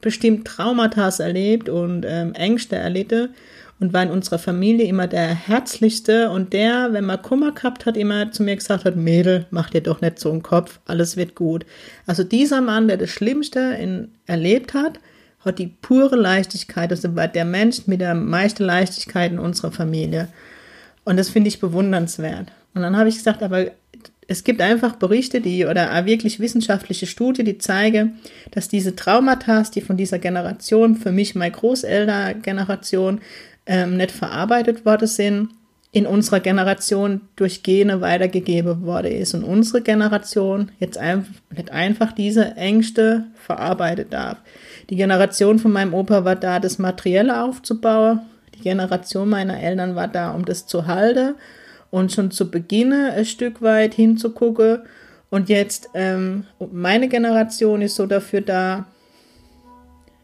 bestimmt 0.00 0.46
Traumata 0.46 1.10
erlebt 1.18 1.68
und 1.68 2.06
ähm, 2.08 2.32
Ängste 2.32 2.76
erlitten 2.76 3.34
und 3.80 3.94
war 3.94 4.02
in 4.02 4.10
unserer 4.10 4.38
Familie 4.38 4.86
immer 4.86 5.06
der 5.06 5.28
herzlichste 5.28 6.30
und 6.30 6.52
der, 6.52 6.92
wenn 6.92 7.06
man 7.06 7.22
Kummer 7.22 7.52
gehabt 7.52 7.86
hat, 7.86 7.96
immer 7.96 8.30
zu 8.30 8.42
mir 8.42 8.54
gesagt 8.54 8.84
hat, 8.84 8.94
Mädel, 8.94 9.46
mach 9.50 9.70
dir 9.70 9.80
doch 9.80 10.02
nicht 10.02 10.18
so 10.18 10.30
einen 10.30 10.42
Kopf, 10.42 10.80
alles 10.84 11.16
wird 11.16 11.34
gut. 11.34 11.64
Also 12.06 12.22
dieser 12.22 12.60
Mann, 12.60 12.88
der 12.88 12.98
das 12.98 13.10
Schlimmste 13.10 13.60
in, 13.80 14.12
erlebt 14.26 14.74
hat, 14.74 15.00
hat 15.44 15.58
die 15.58 15.68
pure 15.68 16.16
Leichtigkeit, 16.16 16.90
also 16.90 17.16
war 17.16 17.26
der 17.26 17.46
Mensch 17.46 17.86
mit 17.86 18.02
der 18.02 18.14
meisten 18.14 18.62
Leichtigkeit 18.62 19.32
in 19.32 19.38
unserer 19.38 19.72
Familie. 19.72 20.28
Und 21.04 21.16
das 21.16 21.30
finde 21.30 21.48
ich 21.48 21.60
bewundernswert. 21.60 22.52
Und 22.74 22.82
dann 22.82 22.96
habe 22.96 23.08
ich 23.08 23.16
gesagt, 23.16 23.42
aber 23.42 23.70
es 24.30 24.44
gibt 24.44 24.60
einfach 24.60 24.94
Berichte, 24.94 25.40
die 25.40 25.66
oder 25.66 26.06
wirklich 26.06 26.38
wissenschaftliche 26.38 27.08
Studien, 27.08 27.46
die 27.46 27.58
zeigen, 27.58 28.20
dass 28.52 28.68
diese 28.68 28.94
Traumata, 28.94 29.64
die 29.74 29.80
von 29.80 29.96
dieser 29.96 30.20
Generation, 30.20 30.94
für 30.94 31.10
mich 31.10 31.34
meine 31.34 31.50
Großeltern-Generation, 31.50 33.22
ähm, 33.66 33.96
nicht 33.96 34.10
verarbeitet 34.10 34.84
worden 34.84 35.06
sind, 35.06 35.50
in 35.92 36.06
unserer 36.06 36.40
Generation 36.40 37.22
durch 37.34 37.62
Gene 37.62 38.00
weitergegeben 38.00 38.82
worden 38.82 39.10
ist 39.10 39.34
und 39.34 39.42
unsere 39.42 39.82
Generation 39.82 40.70
jetzt 40.78 40.98
einfach, 40.98 41.32
nicht 41.50 41.70
einfach 41.72 42.12
diese 42.12 42.56
Ängste 42.56 43.24
verarbeitet 43.34 44.12
darf. 44.12 44.38
Die 44.88 44.96
Generation 44.96 45.58
von 45.58 45.72
meinem 45.72 45.94
Opa 45.94 46.24
war 46.24 46.36
da, 46.36 46.60
das 46.60 46.78
Materielle 46.78 47.42
aufzubauen. 47.42 48.20
Die 48.54 48.60
Generation 48.60 49.28
meiner 49.28 49.60
Eltern 49.60 49.96
war 49.96 50.06
da, 50.06 50.30
um 50.30 50.44
das 50.44 50.66
zu 50.66 50.86
halten 50.86 51.34
und 51.90 52.12
schon 52.12 52.30
zu 52.30 52.50
Beginn 52.50 52.92
ein 52.92 53.24
Stück 53.24 53.60
weit 53.60 53.94
hinzugucken. 53.94 54.82
Und 55.28 55.48
jetzt 55.48 55.90
ähm, 55.94 56.44
meine 56.72 57.08
Generation 57.08 57.82
ist 57.82 57.96
so 57.96 58.06
dafür 58.06 58.42
da, 58.42 58.86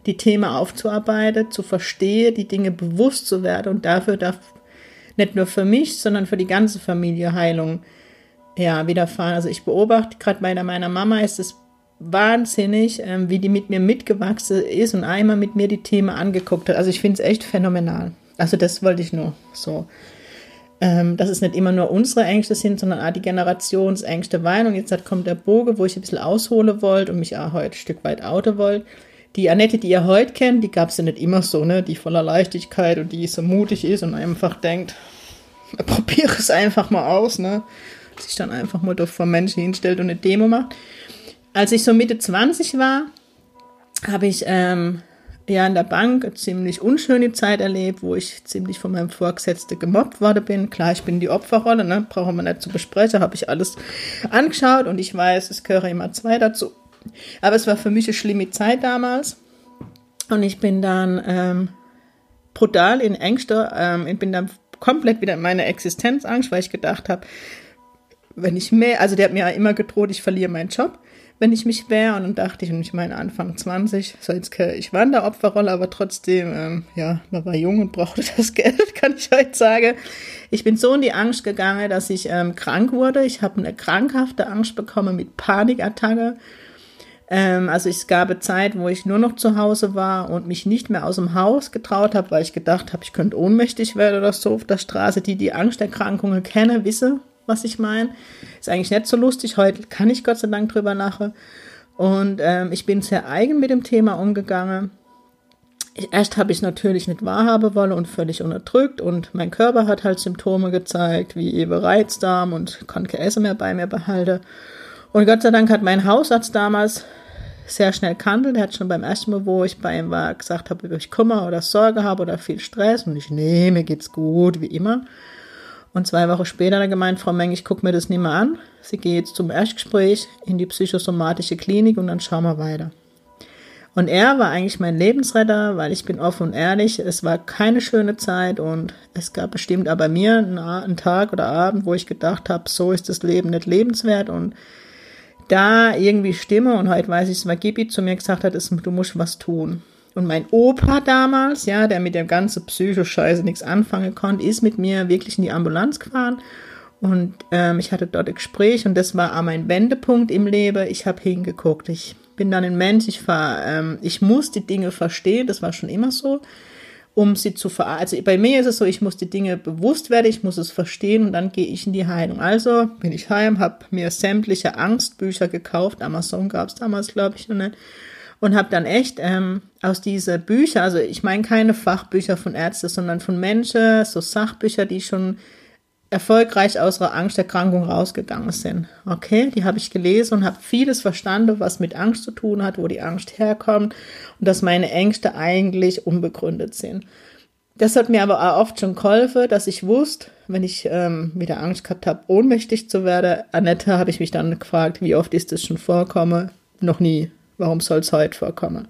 die 0.06 0.16
Themen 0.16 0.44
aufzuarbeiten, 0.44 1.50
zu 1.50 1.62
verstehen, 1.62 2.34
die 2.34 2.48
Dinge 2.48 2.70
bewusst 2.70 3.26
zu 3.26 3.42
werden 3.42 3.74
und 3.74 3.84
dafür 3.84 4.16
darf 4.16 4.38
nicht 5.16 5.34
nur 5.34 5.46
für 5.46 5.64
mich, 5.64 5.98
sondern 5.98 6.26
für 6.26 6.36
die 6.36 6.46
ganze 6.46 6.78
Familie 6.78 7.32
Heilung 7.32 7.80
ja, 8.56 8.86
widerfahren. 8.86 9.34
Also 9.34 9.48
ich 9.48 9.64
beobachte 9.64 10.16
gerade 10.18 10.40
bei 10.40 10.54
meiner 10.62 10.88
Mama 10.88 11.20
ist 11.20 11.38
es 11.38 11.56
wahnsinnig, 11.98 13.00
ähm, 13.02 13.30
wie 13.30 13.38
die 13.38 13.48
mit 13.48 13.70
mir 13.70 13.80
mitgewachsen 13.80 14.62
ist 14.62 14.94
und 14.94 15.04
einmal 15.04 15.36
mit 15.36 15.56
mir 15.56 15.68
die 15.68 15.82
Themen 15.82 16.10
angeguckt 16.10 16.68
hat. 16.68 16.76
Also 16.76 16.90
ich 16.90 17.00
finde 17.00 17.22
es 17.22 17.28
echt 17.28 17.44
phänomenal. 17.44 18.12
Also 18.38 18.56
das 18.56 18.82
wollte 18.82 19.02
ich 19.02 19.12
nur 19.12 19.32
so. 19.52 19.86
Ähm, 20.78 21.16
dass 21.16 21.30
es 21.30 21.40
nicht 21.40 21.56
immer 21.56 21.72
nur 21.72 21.90
unsere 21.90 22.26
Ängste 22.26 22.54
sind, 22.54 22.78
sondern 22.78 23.00
auch 23.00 23.10
die 23.10 23.22
Generationsängste 23.22 24.44
waren. 24.44 24.66
Und 24.66 24.74
jetzt 24.74 25.06
kommt 25.06 25.26
der 25.26 25.34
Bogen, 25.34 25.78
wo 25.78 25.86
ich 25.86 25.96
ein 25.96 26.02
bisschen 26.02 26.18
aushole 26.18 26.82
wollte 26.82 27.12
und 27.12 27.18
mich 27.18 27.34
auch 27.38 27.54
heute 27.54 27.70
ein 27.70 27.80
Stück 27.80 28.04
weit 28.04 28.22
outen 28.22 28.58
wollte. 28.58 28.84
Die 29.36 29.50
Annette, 29.50 29.76
die 29.76 29.88
ihr 29.88 30.04
heute 30.04 30.32
kennt, 30.32 30.64
die 30.64 30.70
gab 30.70 30.88
es 30.88 30.96
ja 30.96 31.04
nicht 31.04 31.18
immer 31.18 31.42
so, 31.42 31.64
ne? 31.64 31.82
Die 31.82 31.94
voller 31.94 32.22
Leichtigkeit 32.22 32.98
und 32.98 33.12
die 33.12 33.26
so 33.26 33.42
mutig 33.42 33.84
ist 33.84 34.02
und 34.02 34.14
einfach 34.14 34.58
denkt, 34.60 34.94
probiere 35.86 36.34
es 36.38 36.50
einfach 36.50 36.90
mal 36.90 37.06
aus, 37.06 37.38
ne? 37.38 37.62
Sich 38.18 38.34
dann 38.34 38.50
einfach 38.50 38.80
mal 38.80 38.96
vor 39.06 39.26
Menschen 39.26 39.62
hinstellt 39.62 40.00
und 40.00 40.06
eine 40.06 40.16
Demo 40.16 40.48
macht. 40.48 40.74
Als 41.52 41.72
ich 41.72 41.84
so 41.84 41.92
Mitte 41.92 42.18
20 42.18 42.78
war, 42.78 43.06
habe 44.10 44.26
ich 44.26 44.44
ähm, 44.46 45.02
ja 45.48 45.66
in 45.66 45.74
der 45.74 45.84
Bank 45.84 46.24
eine 46.24 46.32
ziemlich 46.32 46.80
unschöne 46.80 47.32
Zeit 47.32 47.60
erlebt, 47.60 48.02
wo 48.02 48.14
ich 48.14 48.42
ziemlich 48.44 48.78
von 48.78 48.92
meinem 48.92 49.10
Vorgesetzten 49.10 49.78
gemobbt 49.78 50.22
worden 50.22 50.46
bin. 50.46 50.70
Klar, 50.70 50.92
ich 50.92 51.02
bin 51.02 51.20
die 51.20 51.28
Opferrolle, 51.28 51.84
ne? 51.84 52.06
brauchen 52.08 52.36
wir 52.36 52.42
nicht 52.42 52.62
zu 52.62 52.70
besprechen, 52.70 53.20
habe 53.20 53.34
ich 53.34 53.50
alles 53.50 53.76
angeschaut 54.30 54.86
und 54.86 54.98
ich 54.98 55.14
weiß, 55.14 55.50
es 55.50 55.62
gehören 55.62 55.90
immer 55.90 56.12
zwei 56.12 56.38
dazu. 56.38 56.72
Aber 57.40 57.56
es 57.56 57.66
war 57.66 57.76
für 57.76 57.90
mich 57.90 58.06
eine 58.06 58.14
schlimme 58.14 58.50
Zeit 58.50 58.82
damals. 58.82 59.38
Und 60.28 60.42
ich 60.42 60.58
bin 60.58 60.82
dann 60.82 61.22
ähm, 61.26 61.68
brutal 62.54 63.00
in 63.00 63.14
Ängste, 63.14 63.70
ähm, 63.74 64.06
ich 64.06 64.18
bin 64.18 64.32
dann 64.32 64.50
komplett 64.80 65.20
wieder 65.20 65.34
in 65.34 65.40
meine 65.40 65.64
Existenzangst, 65.64 66.50
weil 66.50 66.60
ich 66.60 66.70
gedacht 66.70 67.08
habe, 67.08 67.26
wenn 68.34 68.56
ich 68.56 68.72
mehr, 68.72 69.00
also 69.00 69.16
der 69.16 69.26
hat 69.26 69.32
mir 69.32 69.40
ja 69.40 69.48
immer 69.48 69.74
gedroht, 69.74 70.10
ich 70.10 70.22
verliere 70.22 70.50
meinen 70.50 70.68
Job, 70.68 70.98
wenn 71.38 71.52
ich 71.52 71.64
mich 71.64 71.88
wäre. 71.90 72.16
Und 72.16 72.22
dann 72.22 72.34
dachte 72.34 72.64
ich, 72.64 72.70
und 72.70 72.80
ich 72.80 72.92
meine 72.92 73.16
Anfang 73.16 73.56
20, 73.56 74.16
so 74.20 74.32
jetzt, 74.32 74.58
ich 74.58 74.92
war 74.92 75.02
in 75.02 75.12
der 75.12 75.24
Opferrolle, 75.24 75.70
aber 75.70 75.90
trotzdem, 75.90 76.52
ähm, 76.54 76.84
ja, 76.94 77.20
man 77.30 77.44
war 77.44 77.54
jung 77.54 77.80
und 77.80 77.92
brauchte 77.92 78.22
das 78.36 78.54
Geld, 78.54 78.94
kann 78.94 79.14
ich 79.16 79.30
heute 79.32 79.54
sagen. 79.54 79.94
Ich 80.50 80.64
bin 80.64 80.76
so 80.76 80.94
in 80.94 81.02
die 81.02 81.12
Angst 81.12 81.44
gegangen, 81.44 81.88
dass 81.90 82.10
ich 82.10 82.28
ähm, 82.30 82.54
krank 82.54 82.92
wurde. 82.92 83.24
Ich 83.24 83.42
habe 83.42 83.58
eine 83.58 83.74
krankhafte 83.74 84.46
Angst 84.46 84.76
bekommen 84.76 85.16
mit 85.16 85.36
Panikattacke. 85.36 86.36
Ähm, 87.28 87.68
also 87.68 87.88
es 87.88 88.06
gab 88.06 88.42
Zeit, 88.42 88.78
wo 88.78 88.88
ich 88.88 89.04
nur 89.04 89.18
noch 89.18 89.36
zu 89.36 89.56
Hause 89.56 89.94
war 89.94 90.30
und 90.30 90.46
mich 90.46 90.66
nicht 90.66 90.90
mehr 90.90 91.04
aus 91.04 91.16
dem 91.16 91.34
Haus 91.34 91.72
getraut 91.72 92.14
habe, 92.14 92.30
weil 92.30 92.42
ich 92.42 92.52
gedacht 92.52 92.92
habe, 92.92 93.02
ich 93.02 93.12
könnte 93.12 93.38
ohnmächtig 93.38 93.96
werden 93.96 94.18
oder 94.18 94.32
so 94.32 94.54
auf 94.54 94.64
der 94.64 94.78
Straße. 94.78 95.20
Die 95.20 95.36
die 95.36 95.52
Angsterkrankungen 95.52 96.42
kennen, 96.42 96.84
wissen, 96.84 97.20
was 97.46 97.64
ich 97.64 97.78
meine. 97.78 98.10
Ist 98.60 98.68
eigentlich 98.68 98.90
nicht 98.90 99.06
so 99.06 99.16
lustig. 99.16 99.56
Heute 99.56 99.82
kann 99.88 100.10
ich 100.10 100.22
Gott 100.22 100.38
sei 100.38 100.48
Dank 100.48 100.72
drüber 100.72 100.94
lachen. 100.94 101.34
Und 101.96 102.40
ähm, 102.42 102.70
ich 102.72 102.86
bin 102.86 103.02
sehr 103.02 103.28
eigen 103.28 103.58
mit 103.58 103.70
dem 103.70 103.82
Thema 103.82 104.14
umgegangen. 104.14 104.90
Erst 106.12 106.36
habe 106.36 106.52
ich 106.52 106.60
natürlich 106.60 107.08
nicht 107.08 107.24
wahrhaben 107.24 107.74
wollen 107.74 107.92
und 107.92 108.06
völlig 108.06 108.42
unterdrückt 108.42 109.00
und 109.00 109.34
mein 109.34 109.50
Körper 109.50 109.86
hat 109.86 110.04
halt 110.04 110.20
Symptome 110.20 110.70
gezeigt, 110.70 111.36
wie 111.36 111.54
eben 111.54 111.72
Reizdarm 111.72 112.52
und 112.52 112.86
konnte 112.86 113.18
Essen 113.18 113.44
mehr 113.44 113.54
bei 113.54 113.72
mir 113.72 113.86
behalten. 113.86 114.40
Und 115.12 115.26
Gott 115.26 115.42
sei 115.42 115.50
Dank 115.50 115.70
hat 115.70 115.82
mein 115.82 116.04
Hausarzt 116.04 116.54
damals 116.54 117.04
sehr 117.66 117.92
schnell 117.92 118.14
gehandelt. 118.14 118.56
Er 118.56 118.64
hat 118.64 118.74
schon 118.74 118.88
beim 118.88 119.02
ersten 119.02 119.30
Mal, 119.30 119.46
wo 119.46 119.64
ich 119.64 119.78
bei 119.78 119.98
ihm 119.98 120.10
war, 120.10 120.34
gesagt 120.34 120.70
habe, 120.70 120.86
ob 120.86 120.98
ich 120.98 121.10
Kummer 121.10 121.46
oder 121.46 121.62
Sorge 121.62 122.04
habe 122.04 122.22
oder 122.22 122.38
viel 122.38 122.60
Stress. 122.60 123.04
Und 123.04 123.16
ich, 123.16 123.30
nee, 123.30 123.70
mir 123.70 123.84
geht's 123.84 124.12
gut, 124.12 124.60
wie 124.60 124.66
immer. 124.66 125.02
Und 125.92 126.06
zwei 126.06 126.28
Wochen 126.28 126.44
später 126.44 126.76
hat 126.76 126.82
er 126.82 126.88
gemeint, 126.88 127.18
Frau 127.18 127.32
Meng, 127.32 127.52
ich 127.52 127.64
gucke 127.64 127.84
mir 127.84 127.92
das 127.92 128.08
nicht 128.08 128.18
mehr 128.18 128.32
an. 128.32 128.58
Sie 128.82 128.98
geht 128.98 129.14
jetzt 129.14 129.36
zum 129.36 129.50
Erstgespräch 129.50 130.28
in 130.44 130.58
die 130.58 130.66
psychosomatische 130.66 131.56
Klinik 131.56 131.96
und 131.96 132.06
dann 132.08 132.20
schauen 132.20 132.44
wir 132.44 132.58
weiter. 132.58 132.90
Und 133.94 134.08
er 134.08 134.38
war 134.38 134.50
eigentlich 134.50 134.78
mein 134.78 134.98
Lebensretter, 134.98 135.78
weil 135.78 135.90
ich 135.90 136.04
bin 136.04 136.20
offen 136.20 136.48
und 136.48 136.52
ehrlich. 136.52 136.98
Es 136.98 137.24
war 137.24 137.38
keine 137.38 137.80
schöne 137.80 138.18
Zeit 138.18 138.60
und 138.60 138.92
es 139.14 139.32
gab 139.32 139.52
bestimmt 139.52 139.88
aber 139.88 140.08
mir 140.08 140.36
einen 140.36 140.98
Tag 140.98 141.32
oder 141.32 141.46
Abend, 141.46 141.86
wo 141.86 141.94
ich 141.94 142.06
gedacht 142.06 142.50
habe, 142.50 142.68
so 142.68 142.92
ist 142.92 143.08
das 143.08 143.22
Leben 143.22 143.48
nicht 143.48 143.64
lebenswert 143.64 144.28
und 144.28 144.52
da 145.48 145.96
irgendwie 145.96 146.32
Stimme 146.32 146.78
und 146.78 146.88
heute 146.88 147.08
weiß 147.08 147.28
ich 147.28 147.38
es, 147.38 147.46
weil 147.46 147.56
Gibi 147.56 147.88
zu 147.88 148.02
mir 148.02 148.16
gesagt 148.16 148.44
hat, 148.44 148.54
ist, 148.54 148.72
du 148.82 148.90
musst 148.90 149.18
was 149.18 149.38
tun. 149.38 149.82
Und 150.14 150.26
mein 150.26 150.46
Opa 150.50 151.00
damals, 151.00 151.66
ja, 151.66 151.86
der 151.86 152.00
mit 152.00 152.14
der 152.14 152.24
ganzen 152.24 152.64
Psychoscheiße 152.64 153.42
nichts 153.42 153.62
anfangen 153.62 154.14
konnte, 154.14 154.46
ist 154.46 154.62
mit 154.62 154.78
mir 154.78 155.08
wirklich 155.08 155.36
in 155.36 155.44
die 155.44 155.52
Ambulanz 155.52 156.00
gefahren. 156.00 156.40
Und 157.00 157.34
ähm, 157.50 157.78
ich 157.78 157.92
hatte 157.92 158.06
dort 158.06 158.28
ein 158.28 158.34
Gespräch 158.34 158.86
und 158.86 158.94
das 158.94 159.14
war 159.14 159.36
auch 159.36 159.42
mein 159.42 159.68
Wendepunkt 159.68 160.30
im 160.30 160.46
Leben. 160.46 160.86
Ich 160.88 161.06
habe 161.06 161.20
hingeguckt. 161.20 161.90
Ich 161.90 162.16
bin 162.36 162.50
dann 162.50 162.64
ein 162.64 162.78
Mensch, 162.78 163.08
ich 163.08 163.20
fahr, 163.20 163.64
ähm, 163.66 163.98
ich 164.00 164.22
muss 164.22 164.50
die 164.50 164.66
Dinge 164.66 164.90
verstehen, 164.90 165.46
das 165.46 165.60
war 165.62 165.72
schon 165.72 165.88
immer 165.88 166.10
so 166.10 166.40
um 167.16 167.34
sie 167.34 167.54
zu 167.54 167.70
ver 167.70 167.86
also 167.86 168.20
bei 168.20 168.36
mir 168.36 168.60
ist 168.60 168.66
es 168.66 168.76
so, 168.76 168.84
ich 168.84 169.00
muss 169.00 169.16
die 169.16 169.30
Dinge 169.30 169.56
bewusst 169.56 170.10
werden, 170.10 170.26
ich 170.26 170.42
muss 170.42 170.58
es 170.58 170.70
verstehen 170.70 171.24
und 171.24 171.32
dann 171.32 171.50
gehe 171.50 171.66
ich 171.66 171.86
in 171.86 171.94
die 171.94 172.06
Heilung. 172.06 172.40
Also 172.40 172.90
bin 173.00 173.10
ich 173.10 173.30
heim, 173.30 173.58
habe 173.58 173.86
mir 173.90 174.10
sämtliche 174.10 174.76
Angstbücher 174.76 175.48
gekauft, 175.48 176.02
Amazon 176.02 176.50
gab 176.50 176.68
es 176.68 176.74
damals 176.74 177.08
glaube 177.08 177.36
ich 177.38 177.48
noch 177.48 177.56
nicht 177.56 177.72
und 178.40 178.54
habe 178.54 178.68
dann 178.70 178.84
echt 178.84 179.16
ähm, 179.18 179.62
aus 179.80 180.02
diese 180.02 180.38
Bücher, 180.38 180.82
also 180.82 180.98
ich 180.98 181.22
meine 181.22 181.42
keine 181.42 181.72
Fachbücher 181.72 182.36
von 182.36 182.54
Ärzten, 182.54 182.90
sondern 182.90 183.20
von 183.20 183.40
Menschen, 183.40 184.04
so 184.04 184.20
Sachbücher, 184.20 184.84
die 184.84 185.00
schon 185.00 185.38
erfolgreich 186.16 186.80
aus 186.80 186.98
ihrer 186.98 187.12
Angsterkrankung 187.12 187.84
rausgegangen 187.84 188.50
sind. 188.50 188.88
Okay, 189.04 189.50
die 189.54 189.64
habe 189.64 189.76
ich 189.76 189.90
gelesen 189.90 190.38
und 190.38 190.44
habe 190.46 190.56
vieles 190.58 191.02
verstanden, 191.02 191.60
was 191.60 191.78
mit 191.78 191.94
Angst 191.94 192.24
zu 192.24 192.30
tun 192.30 192.62
hat, 192.62 192.78
wo 192.78 192.88
die 192.88 193.02
Angst 193.02 193.38
herkommt 193.38 193.94
und 194.40 194.48
dass 194.48 194.62
meine 194.62 194.90
Ängste 194.90 195.34
eigentlich 195.34 196.06
unbegründet 196.06 196.74
sind. 196.74 197.04
Das 197.74 197.96
hat 197.96 198.08
mir 198.08 198.22
aber 198.22 198.40
auch 198.40 198.62
oft 198.62 198.80
schon 198.80 198.94
geholfen, 198.94 199.46
dass 199.50 199.66
ich 199.66 199.86
wusste, 199.86 200.28
wenn 200.48 200.64
ich 200.64 200.88
ähm, 200.90 201.32
wieder 201.34 201.62
Angst 201.62 201.84
gehabt 201.84 202.06
habe, 202.06 202.20
ohnmächtig 202.28 202.88
zu 202.88 203.04
werden. 203.04 203.44
Annette 203.52 203.98
habe 203.98 204.08
ich 204.08 204.18
mich 204.18 204.30
dann 204.30 204.58
gefragt, 204.58 205.02
wie 205.02 205.14
oft 205.14 205.34
ist 205.34 205.52
das 205.52 205.62
schon 205.62 205.76
vorkomme? 205.76 206.50
Noch 206.80 206.98
nie. 206.98 207.30
Warum 207.58 207.80
soll 207.80 207.98
es 207.98 208.12
heute 208.12 208.38
vorkommen? 208.38 208.88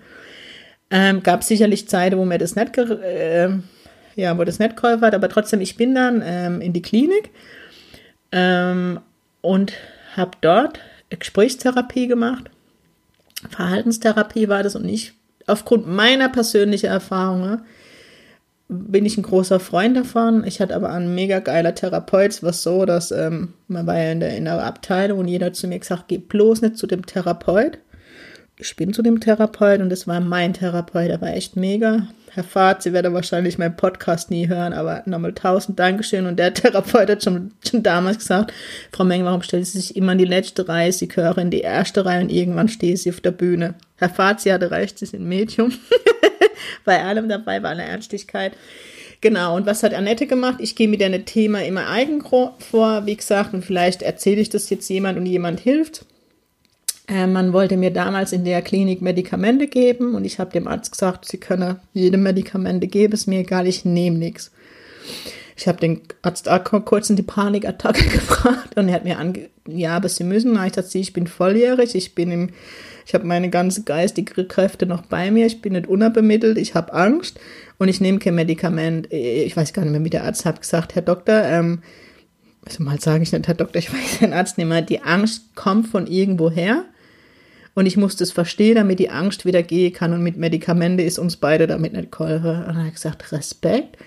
Ähm, 0.93 1.25
gab 1.25 1.43
sicherlich 1.43 1.89
Zeiten, 1.89 2.19
wo 2.19 2.25
mir 2.25 2.39
das 2.39 2.55
nicht 2.55 2.79
äh, 2.79 3.49
ja, 4.17 4.37
wo 4.37 4.45
das 4.45 4.59
nicht 4.59 4.77
geholfen 4.77 5.05
aber 5.05 5.29
trotzdem, 5.29 5.61
ich 5.61 5.77
bin 5.77 5.95
dann 5.95 6.23
ähm, 6.25 6.61
in 6.61 6.73
die 6.73 6.83
Klinik 6.83 7.31
ähm, 8.33 9.01
und 9.43 9.75
habe 10.17 10.33
dort 10.41 10.81
Gesprächstherapie 11.11 12.09
gemacht. 12.09 12.51
Verhaltenstherapie 13.51 14.49
war 14.49 14.63
das 14.63 14.75
und 14.75 14.89
ich, 14.89 15.13
aufgrund 15.47 15.87
meiner 15.87 16.29
persönlichen 16.29 16.87
Erfahrungen, 16.87 17.63
bin 18.69 19.07
ich 19.07 19.17
ein 19.17 19.23
großer 19.23 19.61
Freund 19.61 19.97
davon. 19.97 20.45
Ich 20.45 20.61
hatte 20.61 20.75
aber 20.75 20.91
einen 20.91 21.15
mega 21.15 21.39
geiler 21.39 21.75
Therapeut. 21.75 22.33
Es 22.33 22.43
war 22.43 22.53
so, 22.53 22.85
dass 22.85 23.13
ähm, 23.13 23.53
man 23.69 23.87
war 23.87 23.97
ja 23.97 24.11
in 24.11 24.21
der, 24.21 24.37
in 24.37 24.47
der 24.47 24.65
Abteilung 24.65 25.21
und 25.21 25.29
jeder 25.29 25.53
zu 25.53 25.69
mir 25.69 25.79
gesagt, 25.79 26.09
geh 26.09 26.19
bloß 26.19 26.63
nicht 26.63 26.77
zu 26.77 26.89
dem 26.89 27.07
Therapeut. 27.07 27.79
Ich 28.59 28.75
bin 28.75 28.95
zu 28.95 29.03
dem 29.03 29.21
Therapeut 29.21 29.81
und 29.81 29.91
das 29.91 30.07
war 30.07 30.19
mein 30.21 30.55
Therapeut. 30.55 31.11
Der 31.11 31.21
war 31.21 31.35
echt 31.35 31.57
mega. 31.57 32.09
Herr 32.33 32.45
Fahrt, 32.45 32.83
Sie 32.83 32.95
werden 32.95 33.13
wahrscheinlich 33.13 33.59
meinen 33.59 33.77
Podcast 33.77 34.31
nie 34.31 34.49
hören, 34.49 34.73
aber 34.73 35.03
nochmal 35.05 35.35
tausend 35.35 35.79
Dankeschön. 35.79 36.25
Und 36.25 36.39
der 36.39 36.55
Therapeut 36.55 37.11
hat 37.11 37.23
schon, 37.23 37.53
schon 37.69 37.83
damals 37.83 38.19
gesagt, 38.19 38.55
Frau 38.93 39.05
Meng, 39.05 39.25
warum 39.25 39.43
stellen 39.43 39.65
Sie 39.65 39.79
sich 39.79 39.95
immer 39.95 40.13
in 40.13 40.19
die 40.19 40.25
letzte 40.25 40.67
Reihe? 40.69 40.91
Sie 40.91 41.07
gehören 41.07 41.45
in 41.45 41.51
die 41.51 41.61
erste 41.61 42.07
Reihe 42.07 42.23
und 42.23 42.31
irgendwann 42.31 42.69
stehen 42.69 42.97
Sie 42.97 43.11
auf 43.11 43.21
der 43.21 43.31
Bühne. 43.31 43.75
Herr 43.97 44.09
Fahrt, 44.09 44.41
Sie 44.41 44.53
hatte 44.53 44.71
recht, 44.71 44.99
Sie 44.99 45.07
sind 45.07 45.27
Medium. 45.27 45.73
Bei 46.87 47.03
allem 47.03 47.29
dabei, 47.29 47.61
bei 47.61 47.69
aller 47.69 47.85
Ernstigkeit. 47.85 48.53
Genau, 49.21 49.57
und 49.57 49.67
was 49.67 49.83
hat 49.83 49.93
Annette 49.93 50.27
gemacht? 50.27 50.57
Ich 50.61 50.77
gehe 50.77 50.89
mit 50.89 51.03
einem 51.03 51.25
Thema 51.25 51.65
immer 51.65 51.89
eigen 51.89 52.23
vor, 52.23 53.07
wie 53.07 53.17
gesagt, 53.17 53.55
und 53.55 53.65
vielleicht 53.65 54.03
erzähle 54.03 54.41
ich 54.41 54.51
das 54.51 54.71
jetzt 54.71 54.89
jemand 54.89 55.19
und 55.19 55.27
jemand 55.27 55.61
hilft. 55.61 56.07
Äh, 57.09 57.27
man 57.27 57.53
wollte 57.53 57.77
mir 57.77 57.93
damals 57.93 58.33
in 58.33 58.45
der 58.45 58.63
Klinik 58.63 59.01
Medikamente 59.01 59.69
geben 59.69 60.15
und 60.15 60.25
ich 60.25 60.39
habe 60.39 60.51
dem 60.51 60.67
Arzt 60.67 60.93
gesagt, 60.93 61.25
sie 61.27 61.39
könne 61.39 61.81
jede 61.93 62.17
Medikamente 62.17 62.89
geben, 62.89 63.13
ist 63.13 63.27
mir 63.27 63.41
egal, 63.41 63.67
ich 63.67 63.85
nehme 63.85 64.19
nichts. 64.19 64.51
Ich 65.57 65.67
habe 65.69 65.79
den 65.79 66.03
Arzt 66.23 66.49
auch 66.49 66.63
kurz 66.85 67.09
in 67.09 67.17
die 67.17 67.23
Panikattacke 67.23 68.05
gebracht 68.19 68.77
und 68.77 68.89
er 68.89 68.95
hat 68.95 69.05
mir 69.05 69.19
ange, 69.19 69.49
ja, 69.67 69.97
aber 69.97 70.09
Sie 70.09 70.25
müssen. 70.25 70.53
Na, 70.53 70.67
ich 70.67 70.73
dachte, 70.73 70.99
ich 70.99 71.13
bin 71.13 71.27
volljährig, 71.27 71.95
ich 71.95 72.15
bin 72.15 72.31
im, 72.31 72.51
ich 73.07 73.15
habe 73.15 73.27
meine 73.27 73.51
ganze 73.51 73.85
geistige 73.85 74.45
Kräfte 74.45 74.85
noch 74.85 75.03
bei 75.03 75.31
mir, 75.31 75.47
ich 75.47 75.63
bin 75.63 75.73
nicht 75.73 75.87
unabemittelt, 75.87 76.59
ich 76.59 76.75
habe 76.75 76.93
Angst 76.93 77.39
und 77.79 77.89
ich 77.89 78.01
nehme 78.01 78.19
kein 78.19 78.35
Medikament. 78.35 79.11
Ich 79.13 79.57
weiß 79.57 79.73
gar 79.73 79.83
nicht 79.83 79.93
mehr, 79.93 80.05
wie 80.05 80.11
der 80.11 80.25
Arzt 80.25 80.45
hat 80.45 80.61
gesagt, 80.61 80.95
Herr 80.95 81.03
Doktor, 81.03 81.45
ähm, 81.45 81.83
also 82.67 82.83
mal 82.83 83.01
sage 83.01 83.23
ich 83.23 83.33
nicht, 83.33 83.47
Herr 83.47 83.55
Doktor, 83.55 83.79
ich 83.79 83.93
weiß 83.93 84.19
den 84.21 84.33
Arzt 84.33 84.59
nicht 84.59 84.67
mehr, 84.67 84.83
die 84.83 85.03
Angst 85.03 85.55
kommt 85.55 85.87
von 85.87 86.07
irgendwo 86.07 86.51
her 86.51 86.85
und 87.77 87.85
ich 87.85 87.99
muss 87.99 88.17
das 88.17 88.33
verstehen, 88.33 88.77
damit 88.77 88.99
die 88.99 89.11
Angst 89.11 89.45
wieder 89.45 89.63
gehen 89.63 89.93
kann 89.93 90.15
und 90.15 90.23
mit 90.23 90.39
Medikamente 90.39 91.03
ist 91.03 91.19
uns 91.19 91.37
beide 91.37 91.67
damit 91.67 91.93
nicht 91.93 92.11
geholfen. 92.11 92.65
Und 92.65 92.75
er 92.75 92.87
hat 92.87 92.95
gesagt, 92.95 93.31
Respekt. 93.33 93.99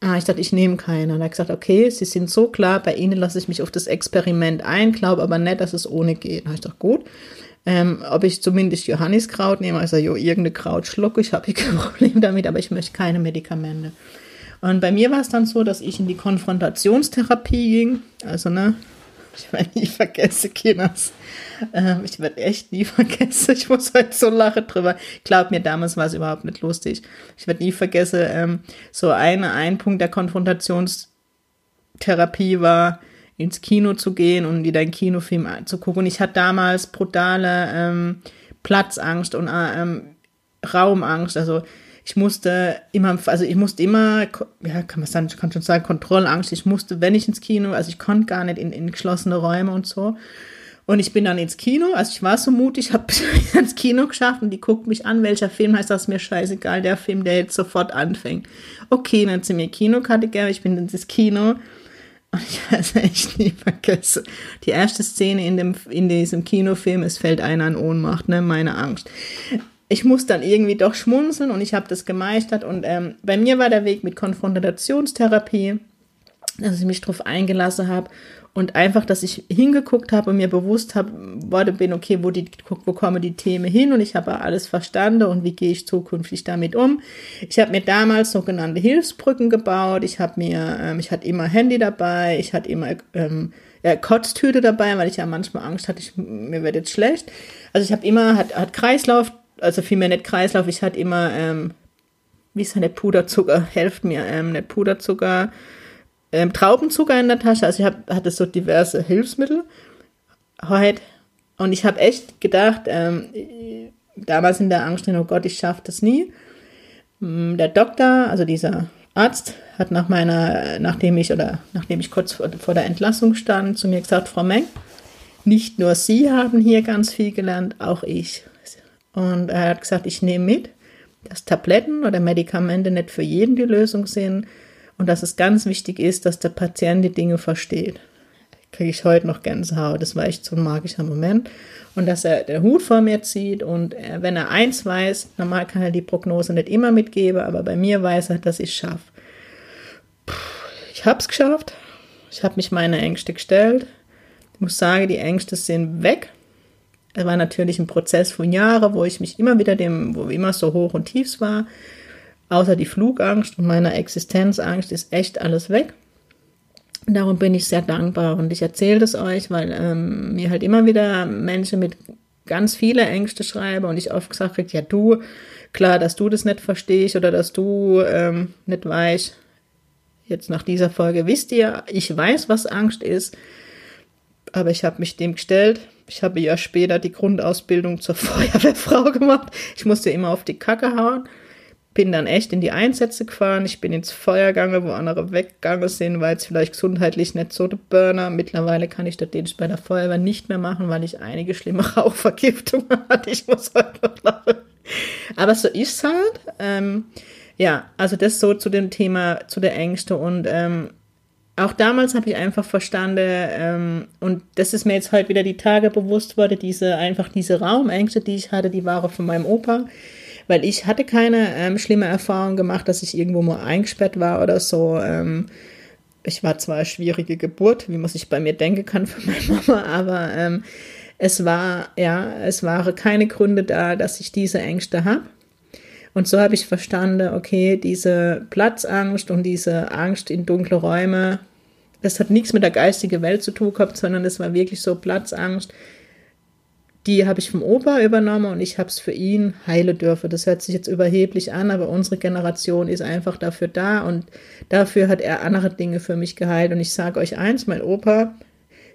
Ah, 0.00 0.16
ich 0.16 0.24
dachte, 0.24 0.40
ich 0.40 0.52
nehme 0.52 0.76
keine. 0.76 1.14
Und 1.14 1.20
er 1.20 1.26
hat 1.26 1.30
gesagt, 1.30 1.50
okay, 1.50 1.88
Sie 1.90 2.04
sind 2.04 2.28
so 2.28 2.48
klar, 2.48 2.82
bei 2.82 2.94
Ihnen 2.96 3.18
lasse 3.18 3.38
ich 3.38 3.46
mich 3.46 3.62
auf 3.62 3.70
das 3.70 3.86
Experiment 3.86 4.64
ein, 4.64 4.90
glaube 4.90 5.22
aber 5.22 5.38
nicht, 5.38 5.60
dass 5.60 5.74
es 5.74 5.88
ohne 5.88 6.16
geht. 6.16 6.44
Habe 6.44 6.56
ich 6.56 6.60
gedacht, 6.60 6.80
gut. 6.80 7.04
Ähm, 7.64 8.02
ob 8.10 8.24
ich 8.24 8.42
zumindest 8.42 8.88
Johanniskraut 8.88 9.60
nehme, 9.60 9.78
also 9.78 9.96
jo, 9.96 10.16
irgendeine 10.16 10.50
Kraut 10.50 10.88
schlucke, 10.88 11.20
ich 11.20 11.32
habe 11.32 11.52
kein 11.52 11.76
Problem 11.76 12.20
damit, 12.20 12.48
aber 12.48 12.58
ich 12.58 12.72
möchte 12.72 12.92
keine 12.92 13.20
Medikamente. 13.20 13.92
Und 14.60 14.80
bei 14.80 14.90
mir 14.90 15.12
war 15.12 15.20
es 15.20 15.28
dann 15.28 15.46
so, 15.46 15.62
dass 15.62 15.80
ich 15.80 16.00
in 16.00 16.08
die 16.08 16.16
Konfrontationstherapie 16.16 17.70
ging. 17.70 18.02
Also, 18.24 18.50
ne, 18.50 18.74
ich 19.38 19.52
werde 19.52 19.70
nie 19.78 19.86
vergessen, 19.86 20.52
Kinders. 20.52 21.12
Ähm, 21.72 22.02
ich 22.04 22.20
werde 22.20 22.36
echt 22.38 22.72
nie 22.72 22.84
vergessen. 22.84 23.52
Ich 23.52 23.68
muss 23.68 23.92
heute 23.94 24.14
so 24.14 24.30
lachen 24.30 24.66
drüber. 24.66 24.96
Glaub 25.24 25.50
mir, 25.50 25.60
damals 25.60 25.96
war 25.96 26.06
es 26.06 26.14
überhaupt 26.14 26.44
nicht 26.44 26.60
lustig. 26.60 27.02
Ich 27.36 27.46
werde 27.46 27.62
nie 27.62 27.72
vergessen, 27.72 28.20
ähm, 28.22 28.60
so 28.90 29.10
eine, 29.10 29.52
ein 29.52 29.78
Punkt 29.78 30.00
der 30.00 30.08
Konfrontationstherapie 30.08 32.60
war, 32.60 33.00
ins 33.36 33.60
Kino 33.60 33.94
zu 33.94 34.14
gehen 34.14 34.46
und 34.46 34.64
wieder 34.64 34.80
einen 34.80 34.90
Kinofilm 34.90 35.48
zu 35.64 35.78
gucken. 35.78 36.00
Und 36.00 36.06
ich 36.06 36.20
hatte 36.20 36.34
damals 36.34 36.86
brutale 36.86 37.68
ähm, 37.72 38.22
Platzangst 38.62 39.34
und 39.34 39.48
äh, 39.48 39.82
ähm, 39.82 40.02
Raumangst. 40.72 41.36
Also 41.36 41.62
ich 42.04 42.16
musste 42.16 42.80
immer, 42.92 43.18
also 43.26 43.44
ich 43.44 43.56
musste 43.56 43.82
immer, 43.82 44.26
ja, 44.60 44.82
kann 44.82 45.00
man 45.00 45.06
sagen, 45.06 45.28
kann 45.28 45.52
schon 45.52 45.62
sagen, 45.62 45.84
Kontrollangst. 45.84 46.52
Ich 46.52 46.66
musste, 46.66 47.00
wenn 47.00 47.14
ich 47.14 47.28
ins 47.28 47.40
Kino, 47.40 47.72
also 47.72 47.90
ich 47.90 47.98
konnte 47.98 48.26
gar 48.26 48.44
nicht 48.44 48.58
in, 48.58 48.72
in 48.72 48.90
geschlossene 48.90 49.36
Räume 49.36 49.72
und 49.72 49.86
so. 49.86 50.16
Und 50.84 50.98
ich 50.98 51.12
bin 51.12 51.24
dann 51.24 51.38
ins 51.38 51.56
Kino, 51.56 51.92
also 51.94 52.10
ich 52.12 52.22
war 52.22 52.36
so 52.36 52.50
mutig, 52.50 52.92
habe 52.92 53.06
ins 53.54 53.74
Kino 53.74 54.06
geschafft 54.08 54.42
und 54.42 54.50
die 54.50 54.60
guckt 54.60 54.86
mich 54.86 55.06
an, 55.06 55.22
welcher 55.22 55.48
Film 55.48 55.76
heißt 55.76 55.90
das, 55.90 56.08
mir 56.08 56.18
scheißegal, 56.18 56.82
der 56.82 56.96
Film, 56.96 57.24
der 57.24 57.36
jetzt 57.36 57.54
sofort 57.54 57.92
anfängt. 57.92 58.48
Okay, 58.90 59.24
dann 59.24 59.42
sind 59.42 59.56
mir 59.56 59.68
Kinokarte 59.68 60.26
gegeben, 60.26 60.48
ich 60.48 60.62
bin 60.62 60.76
ins 60.76 61.06
Kino 61.06 61.50
und 62.32 62.42
ich 62.42 62.60
weiß 62.70 62.96
echt 62.96 63.38
nie 63.38 63.50
vergessen. 63.52 64.24
Die 64.64 64.70
erste 64.70 65.02
Szene 65.02 65.46
in, 65.46 65.56
dem, 65.56 65.74
in 65.88 66.08
diesem 66.08 66.44
Kinofilm, 66.44 67.02
es 67.04 67.18
fällt 67.18 67.40
einer 67.40 67.68
in 67.68 67.76
Ohnmacht, 67.76 68.28
ne, 68.28 68.42
meine 68.42 68.76
Angst 68.76 69.08
ich 69.92 70.06
muss 70.06 70.24
dann 70.24 70.42
irgendwie 70.42 70.76
doch 70.76 70.94
schmunzeln 70.94 71.50
und 71.50 71.60
ich 71.60 71.74
habe 71.74 71.86
das 71.86 72.06
gemeistert. 72.06 72.64
Und 72.64 72.84
ähm, 72.86 73.16
bei 73.22 73.36
mir 73.36 73.58
war 73.58 73.68
der 73.68 73.84
Weg 73.84 74.04
mit 74.04 74.16
Konfrontationstherapie, 74.16 75.80
dass 76.56 76.78
ich 76.78 76.86
mich 76.86 77.02
darauf 77.02 77.26
eingelassen 77.26 77.88
habe 77.88 78.08
und 78.54 78.74
einfach, 78.74 79.04
dass 79.04 79.22
ich 79.22 79.44
hingeguckt 79.50 80.12
habe 80.12 80.30
und 80.30 80.36
mir 80.36 80.48
bewusst 80.48 80.94
habe, 80.94 81.10
wurde 81.14 81.72
bin, 81.72 81.92
okay, 81.92 82.18
wo, 82.22 82.30
die, 82.30 82.50
wo 82.68 82.92
kommen 82.92 83.22
die 83.22 83.34
Themen 83.34 83.64
hin 83.64 83.92
und 83.92 84.00
ich 84.00 84.14
habe 84.14 84.40
alles 84.40 84.66
verstanden 84.66 85.22
und 85.22 85.42
wie 85.42 85.52
gehe 85.52 85.72
ich 85.72 85.86
zukünftig 85.86 86.44
damit 86.44 86.76
um. 86.76 87.00
Ich 87.48 87.58
habe 87.58 87.70
mir 87.70 87.80
damals 87.80 88.32
sogenannte 88.32 88.80
Hilfsbrücken 88.80 89.48
gebaut. 89.48 90.04
Ich 90.04 90.20
habe 90.20 90.34
mir, 90.36 90.78
ähm, 90.80 90.98
ich 90.98 91.10
hatte 91.10 91.26
immer 91.26 91.44
Handy 91.44 91.78
dabei, 91.78 92.36
ich 92.38 92.52
hatte 92.52 92.68
immer 92.68 92.94
ähm, 93.14 93.52
ja, 93.82 93.96
Kotztüte 93.96 94.60
dabei, 94.60 94.98
weil 94.98 95.08
ich 95.08 95.16
ja 95.16 95.24
manchmal 95.24 95.64
Angst 95.64 95.88
hatte, 95.88 96.00
ich, 96.00 96.16
mir 96.16 96.62
wird 96.62 96.74
jetzt 96.74 96.90
schlecht. 96.90 97.32
Also 97.72 97.86
ich 97.86 97.92
habe 97.92 98.06
immer, 98.06 98.36
hat, 98.36 98.54
hat 98.54 98.74
Kreislauf 98.74 99.32
also 99.62 99.80
vielmehr 99.80 100.08
nicht 100.08 100.24
Kreislauf, 100.24 100.68
ich 100.68 100.82
hatte 100.82 100.98
immer, 100.98 101.30
ähm, 101.32 101.72
wie 102.54 102.62
ist 102.62 102.76
nicht 102.76 102.94
Puderzucker, 102.94 103.62
helft 103.72 104.04
mir, 104.04 104.24
ähm, 104.26 104.52
nicht 104.52 104.68
Puderzucker, 104.68 105.52
ähm, 106.32 106.52
Traubenzucker 106.52 107.18
in 107.20 107.28
der 107.28 107.38
Tasche, 107.38 107.66
also 107.66 107.80
ich 107.80 107.86
hab, 107.86 108.10
hatte 108.10 108.30
so 108.30 108.46
diverse 108.46 109.02
Hilfsmittel 109.02 109.64
heute 110.66 111.02
und 111.58 111.72
ich 111.72 111.84
habe 111.84 112.00
echt 112.00 112.40
gedacht, 112.40 112.82
ähm, 112.86 113.28
damals 114.16 114.60
in 114.60 114.70
der 114.70 114.84
Angst, 114.84 115.06
oh 115.08 115.24
Gott, 115.24 115.46
ich 115.46 115.58
schaffe 115.58 115.82
das 115.84 116.02
nie. 116.02 116.32
Mm, 117.20 117.56
der 117.56 117.68
Doktor, 117.68 118.28
also 118.28 118.44
dieser 118.44 118.86
Arzt, 119.14 119.54
hat 119.78 119.90
nach 119.90 120.08
meiner, 120.08 120.78
nachdem 120.78 121.16
ich 121.18 121.32
oder 121.32 121.58
nachdem 121.72 122.00
ich 122.00 122.10
kurz 122.10 122.32
vor, 122.32 122.50
vor 122.58 122.74
der 122.74 122.86
Entlassung 122.86 123.34
stand, 123.34 123.78
zu 123.78 123.88
mir 123.88 124.00
gesagt, 124.00 124.28
Frau 124.28 124.42
Meng, 124.42 124.64
nicht 125.44 125.78
nur 125.78 125.94
Sie 125.94 126.30
haben 126.30 126.60
hier 126.60 126.82
ganz 126.82 127.12
viel 127.12 127.32
gelernt, 127.32 127.76
auch 127.78 128.02
ich. 128.02 128.44
Und 129.12 129.50
er 129.50 129.70
hat 129.70 129.82
gesagt, 129.82 130.06
ich 130.06 130.22
nehme 130.22 130.44
mit, 130.44 130.70
dass 131.24 131.44
Tabletten 131.44 132.04
oder 132.04 132.20
Medikamente 132.20 132.90
nicht 132.90 133.10
für 133.10 133.22
jeden 133.22 133.56
die 133.56 133.62
Lösung 133.62 134.06
sind 134.06 134.46
und 135.02 135.06
dass 135.08 135.24
es 135.24 135.34
ganz 135.34 135.66
wichtig 135.66 135.98
ist, 135.98 136.26
dass 136.26 136.38
der 136.38 136.50
Patient 136.50 137.04
die 137.04 137.10
Dinge 137.10 137.36
versteht. 137.36 137.98
Kriege 138.70 138.90
ich 138.90 139.04
heute 139.04 139.26
noch 139.26 139.42
Gänsehaut. 139.42 140.00
Das 140.00 140.14
war 140.14 140.26
echt 140.26 140.44
so 140.44 140.54
ein 140.54 140.62
magischer 140.62 141.02
Moment. 141.02 141.50
Und 141.96 142.06
dass 142.06 142.24
er 142.24 142.44
den 142.44 142.62
Hut 142.62 142.82
vor 142.82 143.00
mir 143.00 143.20
zieht 143.20 143.64
und 143.64 143.94
er, 143.94 144.22
wenn 144.22 144.36
er 144.36 144.50
eins 144.50 144.86
weiß, 144.86 145.30
normal 145.38 145.66
kann 145.66 145.82
er 145.82 145.90
die 145.90 146.02
Prognose 146.02 146.52
nicht 146.52 146.68
immer 146.68 146.92
mitgeben, 146.92 147.40
aber 147.40 147.64
bei 147.64 147.74
mir 147.74 148.00
weiß 148.00 148.30
er, 148.30 148.38
dass 148.38 148.60
ich 148.60 148.70
es 148.70 148.76
schaffe. 148.76 149.02
Ich 150.94 151.04
habe 151.04 151.18
es 151.18 151.26
geschafft. 151.26 151.72
Ich 152.30 152.44
habe 152.44 152.54
mich 152.54 152.70
meine 152.70 153.00
Ängste 153.00 153.32
gestellt. 153.32 153.88
Ich 154.54 154.60
muss 154.60 154.78
sagen, 154.78 155.08
die 155.08 155.18
Ängste 155.18 155.56
sind 155.56 156.04
weg. 156.04 156.28
Es 157.14 157.24
war 157.24 157.36
natürlich 157.36 157.80
ein 157.80 157.88
Prozess 157.88 158.30
von 158.30 158.52
Jahren, 158.52 158.94
wo 158.94 159.04
ich 159.04 159.18
mich 159.18 159.40
immer 159.40 159.58
wieder 159.58 159.74
dem, 159.74 160.14
wo 160.14 160.26
immer 160.26 160.52
so 160.52 160.72
hoch 160.72 160.94
und 160.94 161.06
tiefs 161.06 161.40
war. 161.40 161.66
Außer 162.52 162.76
die 162.76 162.84
Flugangst 162.84 163.58
und 163.58 163.66
meiner 163.66 163.94
Existenzangst 163.94 164.92
ist 164.92 165.10
echt 165.10 165.40
alles 165.40 165.70
weg. 165.70 165.94
Darum 167.06 167.38
bin 167.38 167.54
ich 167.54 167.64
sehr 167.64 167.80
dankbar 167.80 168.36
und 168.36 168.52
ich 168.52 168.60
erzähle 168.60 168.98
das 168.98 169.14
euch, 169.14 169.50
weil 169.50 169.72
ähm, 169.72 170.34
mir 170.34 170.50
halt 170.50 170.62
immer 170.62 170.84
wieder 170.84 171.24
Menschen 171.24 171.78
mit 171.78 171.96
ganz 172.44 172.76
viele 172.76 173.06
Ängste 173.06 173.42
schreiben 173.42 173.86
und 173.86 173.96
ich 173.96 174.12
oft 174.12 174.28
gesagt 174.28 174.56
kriege, 174.56 174.68
ja 174.70 174.82
du, 174.82 175.22
klar, 175.72 175.98
dass 175.98 176.14
du 176.14 176.28
das 176.28 176.44
nicht 176.44 176.60
verstehst 176.60 177.16
oder 177.16 177.30
dass 177.30 177.54
du 177.54 178.02
ähm, 178.02 178.52
nicht 178.66 178.84
weißt. 178.84 179.34
Jetzt 180.26 180.50
nach 180.50 180.62
dieser 180.62 180.90
Folge 180.90 181.26
wisst 181.26 181.52
ihr, 181.52 181.84
ich 181.86 182.14
weiß, 182.14 182.50
was 182.50 182.66
Angst 182.66 183.02
ist, 183.02 183.34
aber 184.52 184.70
ich 184.70 184.84
habe 184.84 184.96
mich 184.98 185.16
dem 185.16 185.36
gestellt, 185.36 185.80
ich 186.06 186.22
habe 186.22 186.38
ja 186.40 186.58
später 186.58 186.98
die 186.98 187.12
Grundausbildung 187.12 188.02
zur 188.02 188.14
Feuerwehrfrau 188.14 189.04
gemacht. 189.04 189.54
Ich 189.74 189.86
musste 189.86 190.10
immer 190.10 190.28
auf 190.28 190.44
die 190.44 190.58
Kacke 190.58 190.94
hauen. 190.96 191.26
Bin 191.94 192.10
dann 192.12 192.26
echt 192.26 192.52
in 192.52 192.60
die 192.60 192.70
Einsätze 192.70 193.24
gefahren. 193.24 193.66
Ich 193.66 193.80
bin 193.80 193.92
ins 193.92 194.10
Feuer 194.10 194.48
gegangen, 194.48 194.84
wo 194.84 194.92
andere 194.92 195.30
weggegangen 195.30 195.88
sind, 195.88 196.20
weil 196.20 196.36
es 196.36 196.46
vielleicht 196.46 196.72
gesundheitlich 196.72 197.34
nicht 197.34 197.52
so 197.52 197.68
der 197.68 197.78
Burner. 197.90 198.30
Mittlerweile 198.30 198.88
kann 198.88 199.06
ich 199.06 199.16
das 199.16 199.30
Dienst 199.30 199.56
bei 199.58 199.66
der 199.66 199.78
Feuerwehr 199.78 200.18
nicht 200.18 200.48
mehr 200.48 200.58
machen, 200.58 200.88
weil 200.88 201.04
ich 201.04 201.20
einige 201.20 201.54
schlimme 201.54 201.82
Rauchvergiftungen 201.96 202.88
hatte. 203.08 203.30
Ich 203.30 203.46
muss 203.46 203.72
heute 203.74 203.92
noch 204.02 204.22
lachen. 204.22 204.54
Aber 205.36 205.54
so 205.54 205.68
ist 205.68 205.96
es 205.96 206.04
halt. 206.04 206.40
Ähm, 206.58 207.04
ja, 207.58 207.84
also 207.96 208.16
das 208.16 208.40
so 208.40 208.54
zu 208.54 208.70
dem 208.70 208.90
Thema, 208.90 209.46
zu 209.46 209.60
der 209.60 209.76
Ängste 209.76 210.16
und 210.16 210.46
ähm, 210.48 210.90
auch 211.56 211.72
damals 211.74 212.14
habe 212.14 212.30
ich 212.30 212.36
einfach 212.36 212.64
verstanden, 212.64 213.18
ähm, 213.20 214.06
und 214.20 214.42
das 214.54 214.72
ist 214.72 214.86
mir 214.86 214.94
jetzt 214.94 215.12
heute 215.12 215.28
wieder 215.28 215.42
die 215.42 215.58
Tage 215.58 215.90
bewusst 215.90 216.38
wurde, 216.38 216.56
diese 216.56 216.96
einfach 216.96 217.28
diese 217.28 217.60
Raumängste, 217.60 218.20
die 218.20 218.36
ich 218.36 218.52
hatte, 218.52 218.70
die 218.70 218.84
waren 218.84 219.10
von 219.10 219.26
meinem 219.26 219.44
Opa, 219.44 219.84
weil 220.52 220.66
ich 220.66 220.84
hatte 220.84 221.04
keine 221.04 221.56
ähm, 221.56 221.78
schlimme 221.78 222.04
Erfahrung 222.04 222.58
gemacht, 222.58 222.86
dass 222.86 223.02
ich 223.02 223.16
irgendwo 223.16 223.40
mal 223.40 223.64
eingesperrt 223.64 224.20
war 224.20 224.42
oder 224.42 224.60
so. 224.60 224.98
Ähm, 224.98 225.46
ich 226.24 226.44
war 226.44 226.58
zwar 226.58 226.76
eine 226.76 226.84
schwierige 226.84 227.38
Geburt, 227.38 227.88
wie 227.88 227.96
man 227.96 228.10
sich 228.10 228.28
bei 228.28 228.38
mir 228.38 228.52
denken 228.52 228.84
kann 228.84 229.06
von 229.06 229.24
meiner 229.24 229.62
Mama, 229.66 229.82
aber 229.84 230.30
ähm, 230.36 230.64
es 231.16 231.46
war, 231.46 231.88
ja, 231.96 232.34
es 232.44 232.62
waren 232.62 232.94
keine 232.94 233.28
Gründe 233.28 233.64
da, 233.64 233.96
dass 233.96 234.20
ich 234.20 234.30
diese 234.30 234.60
Ängste 234.60 235.06
habe. 235.06 235.22
Und 236.12 236.28
so 236.28 236.38
habe 236.38 236.54
ich 236.54 236.66
verstanden, 236.66 237.32
okay, 237.32 237.78
diese 237.78 238.46
Platzangst 238.50 239.30
und 239.30 239.44
diese 239.44 239.90
Angst 239.90 240.30
in 240.30 240.44
dunkle 240.44 240.76
Räume, 240.76 241.38
das 242.02 242.20
hat 242.20 242.28
nichts 242.28 242.52
mit 242.52 242.62
der 242.62 242.72
geistigen 242.72 243.22
Welt 243.22 243.42
zu 243.42 243.52
tun 243.52 243.72
gehabt, 243.72 243.96
sondern 243.96 244.26
es 244.26 244.38
war 244.38 244.52
wirklich 244.52 244.82
so 244.82 244.96
Platzangst. 244.96 245.72
Die 247.06 247.26
habe 247.26 247.40
ich 247.40 247.50
vom 247.50 247.62
Opa 247.62 248.00
übernommen 248.00 248.52
und 248.52 248.60
ich 248.60 248.78
habe 248.78 248.88
es 248.88 249.00
für 249.00 249.10
ihn 249.10 249.54
heile 249.66 249.94
dürfen. 249.94 250.30
Das 250.30 250.46
hört 250.46 250.62
sich 250.62 250.72
jetzt 250.72 250.86
überheblich 250.86 251.52
an, 251.52 251.72
aber 251.72 251.88
unsere 251.88 252.16
Generation 252.16 252.86
ist 252.86 253.02
einfach 253.02 253.36
dafür 253.36 253.66
da 253.66 254.02
und 254.02 254.26
dafür 254.68 255.08
hat 255.08 255.20
er 255.20 255.42
andere 255.42 255.70
Dinge 255.70 255.98
für 255.98 256.14
mich 256.14 256.36
geheilt. 256.36 256.70
Und 256.70 256.78
ich 256.78 256.92
sage 256.92 257.18
euch 257.18 257.36
eins, 257.38 257.66
mein 257.66 257.82
Opa 257.82 258.34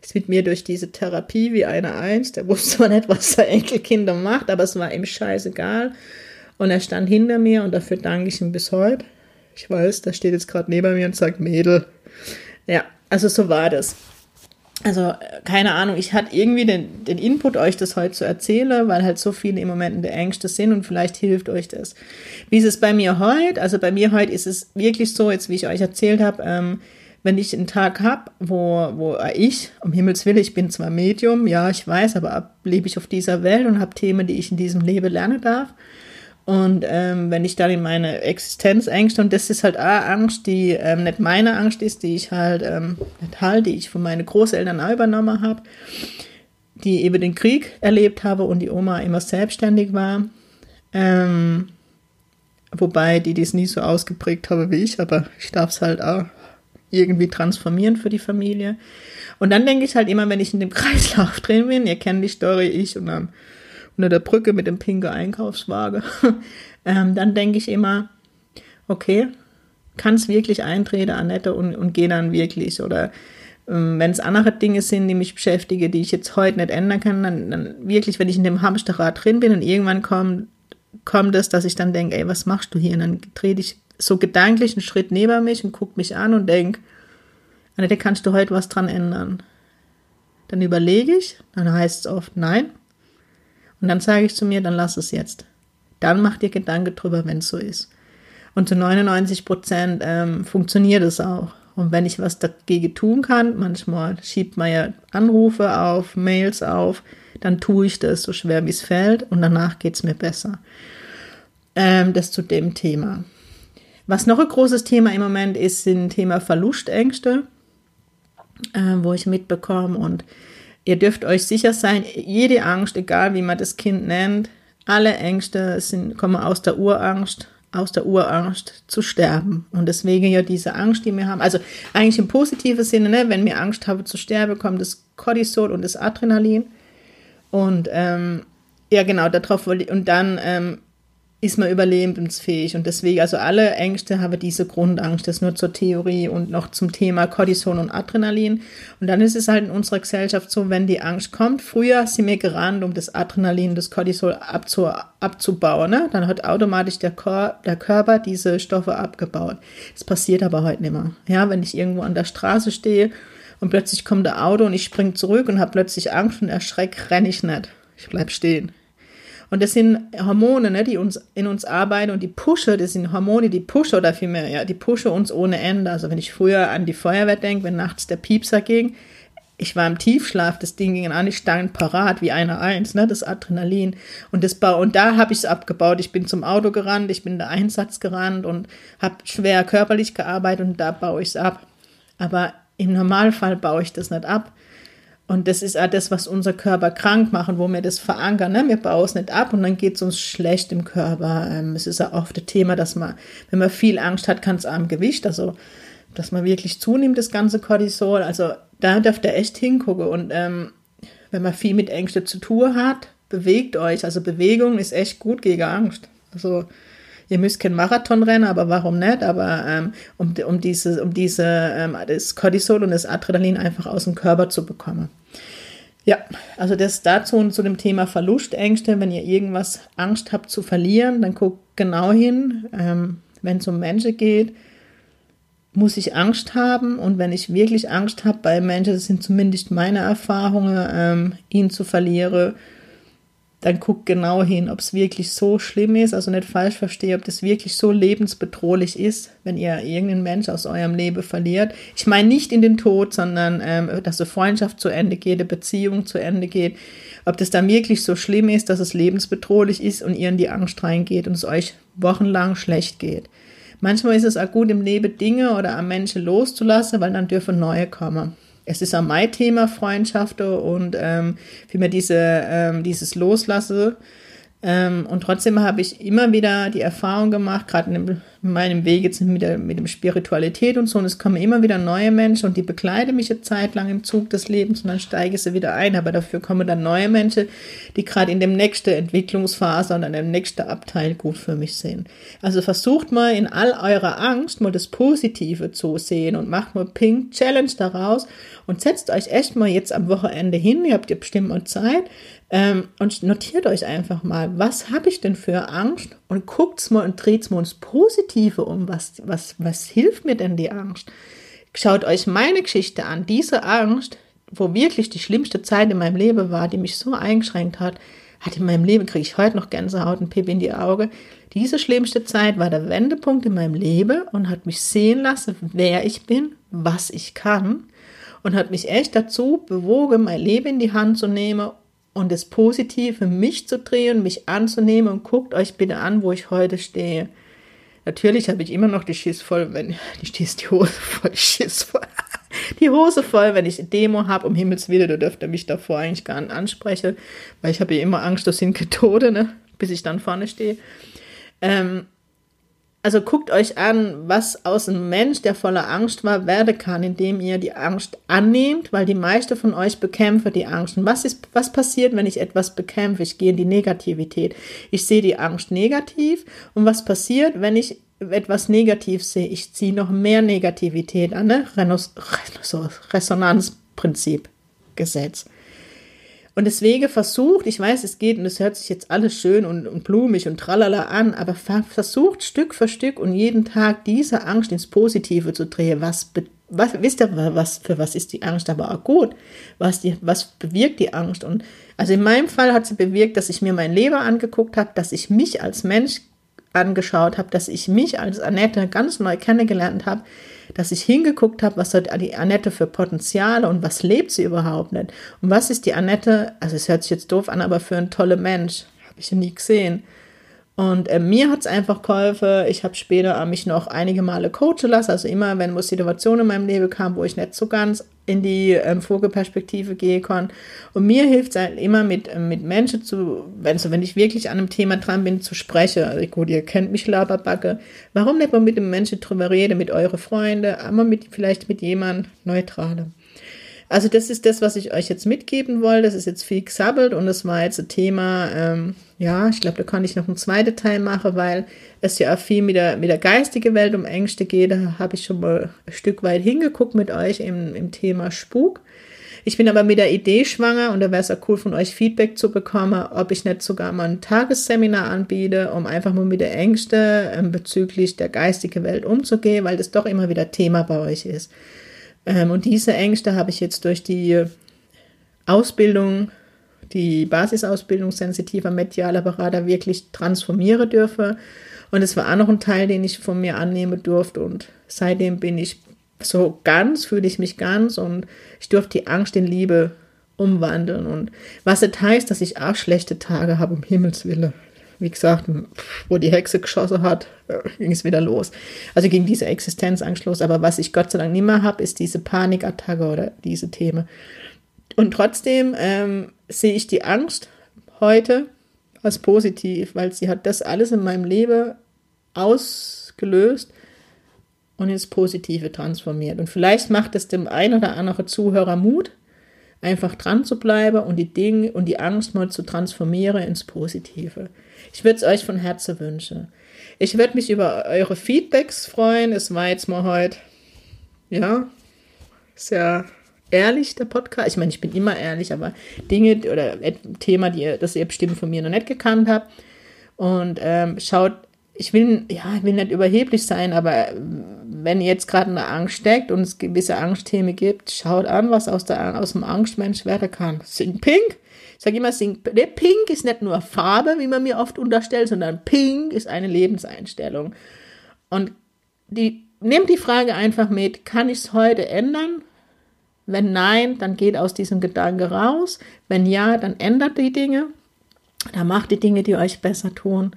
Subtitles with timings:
[0.02, 2.32] ist mit mir durch diese Therapie wie eine Eins.
[2.32, 5.92] Der wusste zwar nicht, was sein Enkelkinder macht, aber es war ihm scheißegal.
[6.58, 9.06] Und er stand hinter mir und dafür danke ich ihm bis heute.
[9.56, 11.86] Ich weiß, da steht jetzt gerade neben mir und sagt Mädel.
[12.68, 13.96] Ja, also so war das.
[14.84, 15.14] Also,
[15.44, 19.18] keine Ahnung, ich hatte irgendwie den, den Input, euch das heute zu erzählen, weil halt
[19.18, 21.96] so viele im Moment in der Ängste sind und vielleicht hilft euch das.
[22.50, 23.62] Wie ist es bei mir heute?
[23.62, 26.82] Also bei mir heute ist es wirklich so, jetzt wie ich euch erzählt habe, ähm,
[27.24, 31.48] wenn ich einen Tag habe, wo, wo ich, um Himmels Willen, ich bin zwar Medium,
[31.48, 34.58] ja, ich weiß, aber lebe ich auf dieser Welt und habe Themen, die ich in
[34.58, 35.74] diesem Leben lernen darf.
[36.48, 40.70] Und ähm, wenn ich dann in meine Existenzängste, und das ist halt auch Angst, die
[40.72, 44.26] ähm, nicht meine Angst ist, die ich halt ähm, nicht halt, die ich von meinen
[44.26, 45.62] Großeltern auch übernommen habe,
[46.76, 50.24] die eben den Krieg erlebt habe und die Oma immer selbstständig war.
[50.94, 51.68] Ähm,
[52.72, 56.24] wobei die das nie so ausgeprägt habe wie ich, aber ich darf es halt auch
[56.92, 58.78] irgendwie transformieren für die Familie.
[59.40, 62.24] Und dann denke ich halt immer, wenn ich in dem Kreislauf drin bin, ihr kennt
[62.24, 63.34] die Story, ich und dann
[63.98, 66.04] unter der Brücke mit dem pinken Einkaufswagen,
[66.86, 68.10] ähm, dann denke ich immer,
[68.88, 69.28] okay,
[69.98, 72.82] kann es wirklich eintreten, Annette, und, und gehe dann wirklich.
[72.82, 73.12] Oder
[73.68, 77.00] ähm, wenn es andere Dinge sind, die mich beschäftigen, die ich jetzt heute nicht ändern
[77.00, 80.48] kann, dann, dann wirklich, wenn ich in dem Hamsterrad drin bin und irgendwann kommt,
[81.04, 82.94] kommt es, dass ich dann denke, ey, was machst du hier?
[82.94, 86.48] Und dann drehe ich so gedanklich einen Schritt neben mich und gucke mich an und
[86.48, 86.80] denke,
[87.76, 89.44] Annette, kannst du heute was dran ändern?
[90.48, 92.72] Dann überlege ich, dann heißt es oft nein.
[93.82, 95.46] Und dann sage ich zu mir, dann lass es jetzt.
[96.00, 97.90] Dann mach dir Gedanken drüber, wenn es so ist.
[98.56, 101.54] Und zu 99 Prozent ähm, funktioniert es auch.
[101.76, 107.04] Und wenn ich was dagegen tun kann, manchmal schiebt man ja Anrufe auf, Mails auf,
[107.40, 110.58] dann tue ich das so schwer wie es fällt und danach geht es mir besser.
[111.76, 113.24] Ähm, das zu dem Thema.
[114.08, 117.44] Was noch ein großes Thema im Moment ist, sind Thema Verlustängste,
[118.74, 120.24] äh, wo ich mitbekomme und
[120.88, 124.50] Ihr dürft euch sicher sein, jede Angst, egal wie man das Kind nennt,
[124.86, 129.66] alle Ängste sind, kommen aus der Urangst, aus der Urangst zu sterben.
[129.72, 131.60] Und deswegen ja diese Angst, die wir haben, also
[131.92, 135.82] eigentlich im positiven Sinne, ne, wenn wir Angst haben zu sterben, kommt das Cortisol und
[135.82, 136.68] das Adrenalin.
[137.52, 138.46] Und ähm,
[138.90, 140.78] ja, genau, darauf wollte ich, und dann ähm,
[141.40, 142.76] ist man überlebensfähig.
[142.76, 146.92] Und deswegen, also alle Ängste haben diese Grundangst, das nur zur Theorie und noch zum
[146.92, 148.62] Thema Cortison und Adrenalin.
[149.00, 152.26] Und dann ist es halt in unserer Gesellschaft so, wenn die Angst kommt, früher sind
[152.26, 154.88] wir gerannt, um das Adrenalin, das Cortisol abzu,
[155.20, 155.92] abzubauen.
[155.92, 156.10] Ne?
[156.12, 159.58] Dann hat automatisch der, Kor der Körper diese Stoffe abgebaut.
[159.94, 161.12] Das passiert aber heute nicht mehr.
[161.28, 163.12] Ja, wenn ich irgendwo an der Straße stehe
[163.60, 167.12] und plötzlich kommt der Auto und ich springe zurück und habe plötzlich Angst und erschreck,
[167.12, 167.70] renne ich nicht.
[167.96, 168.72] Ich bleib stehen.
[169.50, 173.14] Und das sind Hormone, ne, die uns in uns arbeiten und die pushen, das sind
[173.14, 175.92] Hormone, die pushen oder vielmehr, ja, die pushen uns ohne Ende.
[175.92, 178.96] Also wenn ich früher an die Feuerwehr denke, wenn nachts der Piepser ging,
[179.60, 183.08] ich war im Tiefschlaf, das Ding ging an, ich stand parat wie eine Eins, ne,
[183.08, 183.96] das Adrenalin.
[184.32, 186.00] Und das und da habe ich es abgebaut.
[186.00, 188.68] Ich bin zum Auto gerannt, ich bin in der Einsatz gerannt und
[189.00, 191.66] habe schwer körperlich gearbeitet und da baue ich es ab.
[192.20, 194.52] Aber im Normalfall baue ich das nicht ab.
[195.28, 198.54] Und das ist auch das, was unser Körper krank macht, wo wir das verankern.
[198.54, 198.64] Ne?
[198.68, 201.50] Wir bauen es nicht ab und dann geht es uns schlecht im Körper.
[201.52, 203.16] Ähm, es ist auch oft das Thema, dass man,
[203.50, 205.56] wenn man viel Angst hat, kann es am Gewicht, also
[206.16, 208.24] dass man wirklich zunimmt, das ganze Cortisol.
[208.24, 210.08] Also da darf der echt hingucken.
[210.08, 210.72] Und ähm,
[211.32, 214.06] wenn man viel mit Ängsten zu tun hat, bewegt euch.
[214.06, 216.08] Also Bewegung ist echt gut gegen Angst.
[216.34, 216.66] Also
[217.30, 219.24] ihr müsst kein Marathon rennen, aber warum nicht?
[219.24, 224.06] Aber ähm, um, um diese, um diese, ähm, das Cortisol und das Adrenalin einfach aus
[224.06, 225.10] dem Körper zu bekommen.
[226.06, 226.20] Ja,
[226.56, 229.00] also das dazu und zu dem Thema Verlustängste.
[229.00, 232.70] Wenn ihr irgendwas Angst habt zu verlieren, dann guckt genau hin.
[232.72, 234.56] Ähm, wenn es um Menschen geht,
[235.74, 236.98] muss ich Angst haben.
[236.98, 241.70] Und wenn ich wirklich Angst habe bei Menschen, das sind zumindest meine Erfahrungen, ähm, ihn
[241.70, 242.56] zu verlieren,
[243.62, 247.24] dann guckt genau hin, ob es wirklich so schlimm ist, also nicht falsch verstehe, ob
[247.24, 251.74] das wirklich so lebensbedrohlich ist, wenn ihr irgendeinen Mensch aus eurem Leben verliert.
[251.96, 255.46] Ich meine nicht in den Tod, sondern ähm, dass eine Freundschaft zu Ende geht, eine
[255.46, 256.78] Beziehung zu Ende geht.
[257.26, 260.50] Ob das dann wirklich so schlimm ist, dass es lebensbedrohlich ist und ihr in die
[260.50, 263.28] Angst reingeht und es euch wochenlang schlecht geht.
[263.80, 267.60] Manchmal ist es auch gut, im Leben Dinge oder am Menschen loszulassen, weil dann dürfen
[267.60, 268.36] neue kommen
[268.68, 271.38] es ist auch mein Thema Freundschaft und ähm,
[271.70, 273.96] wie man diese, ähm, dieses Loslasse.
[274.62, 279.22] Ähm, und trotzdem habe ich immer wieder die Erfahrung gemacht, gerade in meinem Weg jetzt
[279.22, 282.58] mit der, mit der Spiritualität und so, und es kommen immer wieder neue Menschen und
[282.58, 285.74] die begleiten mich eine Zeit lang im Zug des Lebens und dann steige sie wieder
[285.74, 285.96] ein.
[285.96, 287.48] Aber dafür kommen dann neue Menschen,
[287.96, 292.08] die gerade in dem nächsten Entwicklungsphase und in dem nächsten Abteil gut für mich sind.
[292.42, 296.86] Also versucht mal in all eurer Angst mal das Positive zu sehen und macht mal
[296.86, 298.28] Pink Challenge daraus
[298.66, 302.04] und setzt euch echt mal jetzt am Wochenende hin, ihr habt ja bestimmt mal Zeit,
[302.50, 306.92] Ähm, und notiert euch einfach mal, was habe ich denn für Angst und guckt es
[306.92, 308.88] mal und dreht es mal ins Positive um.
[308.88, 311.12] Was, was, was hilft mir denn die Angst?
[311.74, 313.26] Schaut euch meine Geschichte an.
[313.26, 314.18] Diese Angst,
[314.50, 318.00] wo wirklich die schlimmste Zeit in meinem Leben war, die mich so eingeschränkt hat,
[318.40, 321.12] hat in meinem Leben, kriege ich heute noch Gänsehaut und Pipi in die Augen.
[321.54, 326.06] Diese schlimmste Zeit war der Wendepunkt in meinem Leben und hat mich sehen lassen, wer
[326.06, 327.84] ich bin, was ich kann
[328.44, 331.72] und hat mich echt dazu bewogen, mein Leben in die Hand zu nehmen
[332.18, 336.50] und das Positive mich zu drehen, mich anzunehmen und guckt euch bitte an, wo ich
[336.50, 337.30] heute stehe.
[338.06, 341.38] Natürlich habe ich immer noch die Schiss voll, wenn die Schiss die Hose voll, die
[341.38, 342.02] Schiss voll,
[342.80, 346.00] die Hose voll, wenn ich Demo habe, um Himmels Willen, da dürft ihr mich davor
[346.00, 347.18] eigentlich gar nicht ansprechen,
[347.62, 350.78] weil ich habe ja immer Angst, das sind Tode, ne, bis ich dann vorne stehe.
[351.62, 352.08] Ähm,
[353.04, 357.40] also guckt euch an, was aus einem Mensch, der voller Angst war, werden kann, indem
[357.40, 360.98] ihr die Angst annehmt, weil die meisten von euch bekämpfen die Angst.
[360.98, 363.24] Und was ist, was passiert, wenn ich etwas bekämpfe?
[363.24, 364.56] Ich gehe in die Negativität.
[364.92, 366.44] Ich sehe die Angst negativ.
[366.74, 369.48] Und was passiert, wenn ich etwas negativ sehe?
[369.48, 371.66] Ich ziehe noch mehr Negativität an, ne?
[373.14, 374.50] Resonanzprinzip,
[374.96, 375.46] Gesetz.
[376.58, 379.88] Und deswegen versucht, ich weiß, es geht und es hört sich jetzt alles schön und,
[379.88, 384.72] und blumig und tralala an, aber versucht Stück für Stück und jeden Tag diese Angst
[384.72, 386.02] ins Positive zu drehen.
[386.02, 386.32] Was,
[386.68, 389.36] was wisst ihr, was, für was ist die Angst aber auch gut?
[389.78, 391.44] Was, die, was bewirkt die Angst?
[391.44, 391.64] Und
[391.96, 395.12] also in meinem Fall hat sie bewirkt, dass ich mir mein Leben angeguckt habe, dass
[395.12, 396.22] ich mich als Mensch
[396.74, 400.24] angeschaut habe, dass ich mich als Annette ganz neu kennengelernt habe,
[400.78, 404.94] dass ich hingeguckt habe, was hat die Annette für Potenziale und was lebt sie überhaupt
[404.94, 405.12] nicht.
[405.42, 408.12] Und was ist die Annette, also es hört sich jetzt doof an, aber für ein
[408.12, 410.04] toller Mensch, habe ich ja nie gesehen.
[410.76, 412.68] Und äh, mir hat es einfach geholfen.
[412.68, 415.10] Ich habe später mich noch einige Male coachen lassen.
[415.10, 418.74] Also immer, wenn Situationen in meinem Leben kam, wo ich nicht so ganz in die
[418.74, 420.50] ähm, Vogelperspektive gehen kann.
[420.94, 424.16] Und mir hilft es halt immer mit, äh, mit Menschen zu, wenn, so, wenn ich
[424.16, 426.04] wirklich an einem Thema dran bin, zu sprechen.
[426.04, 427.80] Also gut, ihr kennt mich Laberbacke.
[428.14, 431.82] Warum nicht mal mit dem Menschen drüber reden, mit euren Freunden, aber mit, vielleicht mit
[431.82, 433.14] jemand Neutralem.
[433.90, 436.04] Also das ist das, was ich euch jetzt mitgeben wollte.
[436.04, 439.78] Das ist jetzt viel gesabbelt und das war jetzt ein Thema, ähm, ja, ich glaube,
[439.78, 441.66] da kann ich noch einen zweiten Teil machen, weil
[442.02, 444.72] es ja auch viel mit der, mit der geistigen Welt um Ängste geht.
[444.72, 448.82] Da habe ich schon mal ein Stück weit hingeguckt mit euch im, im Thema Spuk.
[449.46, 451.96] Ich bin aber mit der Idee schwanger und da wäre es auch cool von euch
[451.96, 456.42] Feedback zu bekommen, ob ich nicht sogar mal ein Tagesseminar anbiete, um einfach mal mit
[456.42, 461.00] der Ängste ähm, bezüglich der geistigen Welt umzugehen, weil das doch immer wieder Thema bei
[461.00, 461.50] euch ist.
[462.28, 464.44] Ähm, und diese Ängste habe ich jetzt durch die
[465.46, 466.30] Ausbildung,
[466.92, 471.38] die Basisausbildung sensitiver medialer Berater wirklich transformieren dürfen.
[471.90, 474.42] Und es war auch noch ein Teil, den ich von mir annehmen durfte.
[474.42, 475.80] Und seitdem bin ich
[476.22, 478.26] so ganz, fühle ich mich ganz und
[478.60, 479.92] ich durfte die Angst in Liebe
[480.36, 481.08] umwandeln.
[481.08, 481.32] Und
[481.64, 484.54] was das heißt, dass ich auch schlechte Tage habe, um Himmels Willen
[485.00, 485.46] wie gesagt,
[486.10, 487.28] wo die Hexe geschossen hat,
[487.78, 488.52] ging es wieder los.
[488.96, 490.42] Also ging diese Existenzangst los.
[490.42, 494.08] Aber was ich Gott sei Dank nicht mehr habe, ist diese Panikattacke oder diese Themen.
[494.96, 497.50] Und trotzdem ähm, sehe ich die Angst
[498.00, 498.48] heute
[499.04, 501.76] als positiv, weil sie hat das alles in meinem Leben
[502.34, 503.72] ausgelöst
[504.78, 506.40] und ins Positive transformiert.
[506.40, 509.12] Und vielleicht macht es dem einen oder anderen Zuhörer Mut,
[509.82, 514.50] einfach dran zu bleiben und die Dinge und die Angst mal zu transformieren ins Positive.
[514.94, 516.52] Ich würde es euch von Herzen wünschen.
[517.00, 519.32] Ich würde mich über eure Feedbacks freuen.
[519.32, 520.38] Es war jetzt mal heute,
[521.30, 521.68] ja,
[522.56, 523.06] sehr
[523.52, 524.48] ehrlich, der Podcast.
[524.48, 525.74] Ich meine, ich bin immer ehrlich, aber
[526.10, 526.78] Dinge oder
[527.20, 529.52] Thema, die ihr, das ihr bestimmt von mir noch nicht gekannt habt.
[530.16, 531.47] Und ähm, schaut,
[531.78, 534.08] ich will, ja, ich will nicht überheblich sein, aber
[534.66, 538.50] wenn ihr jetzt gerade in der Angst steckt und es gewisse Angstthemen gibt, schaut an,
[538.50, 540.62] was aus, der, aus dem Angstmensch werden kann.
[540.64, 541.38] Sing Pink
[541.78, 546.12] ich sage immer, Pink ist nicht nur Farbe, wie man mir oft unterstellt, sondern Pink
[546.12, 547.54] ist eine Lebenseinstellung.
[548.30, 548.54] Und
[549.10, 552.42] die, nehmt die Frage einfach mit, kann ich es heute ändern?
[553.28, 555.78] Wenn nein, dann geht aus diesem Gedanke raus.
[556.08, 557.68] Wenn ja, dann ändert die Dinge.
[558.54, 560.32] Dann macht die Dinge, die euch besser tun.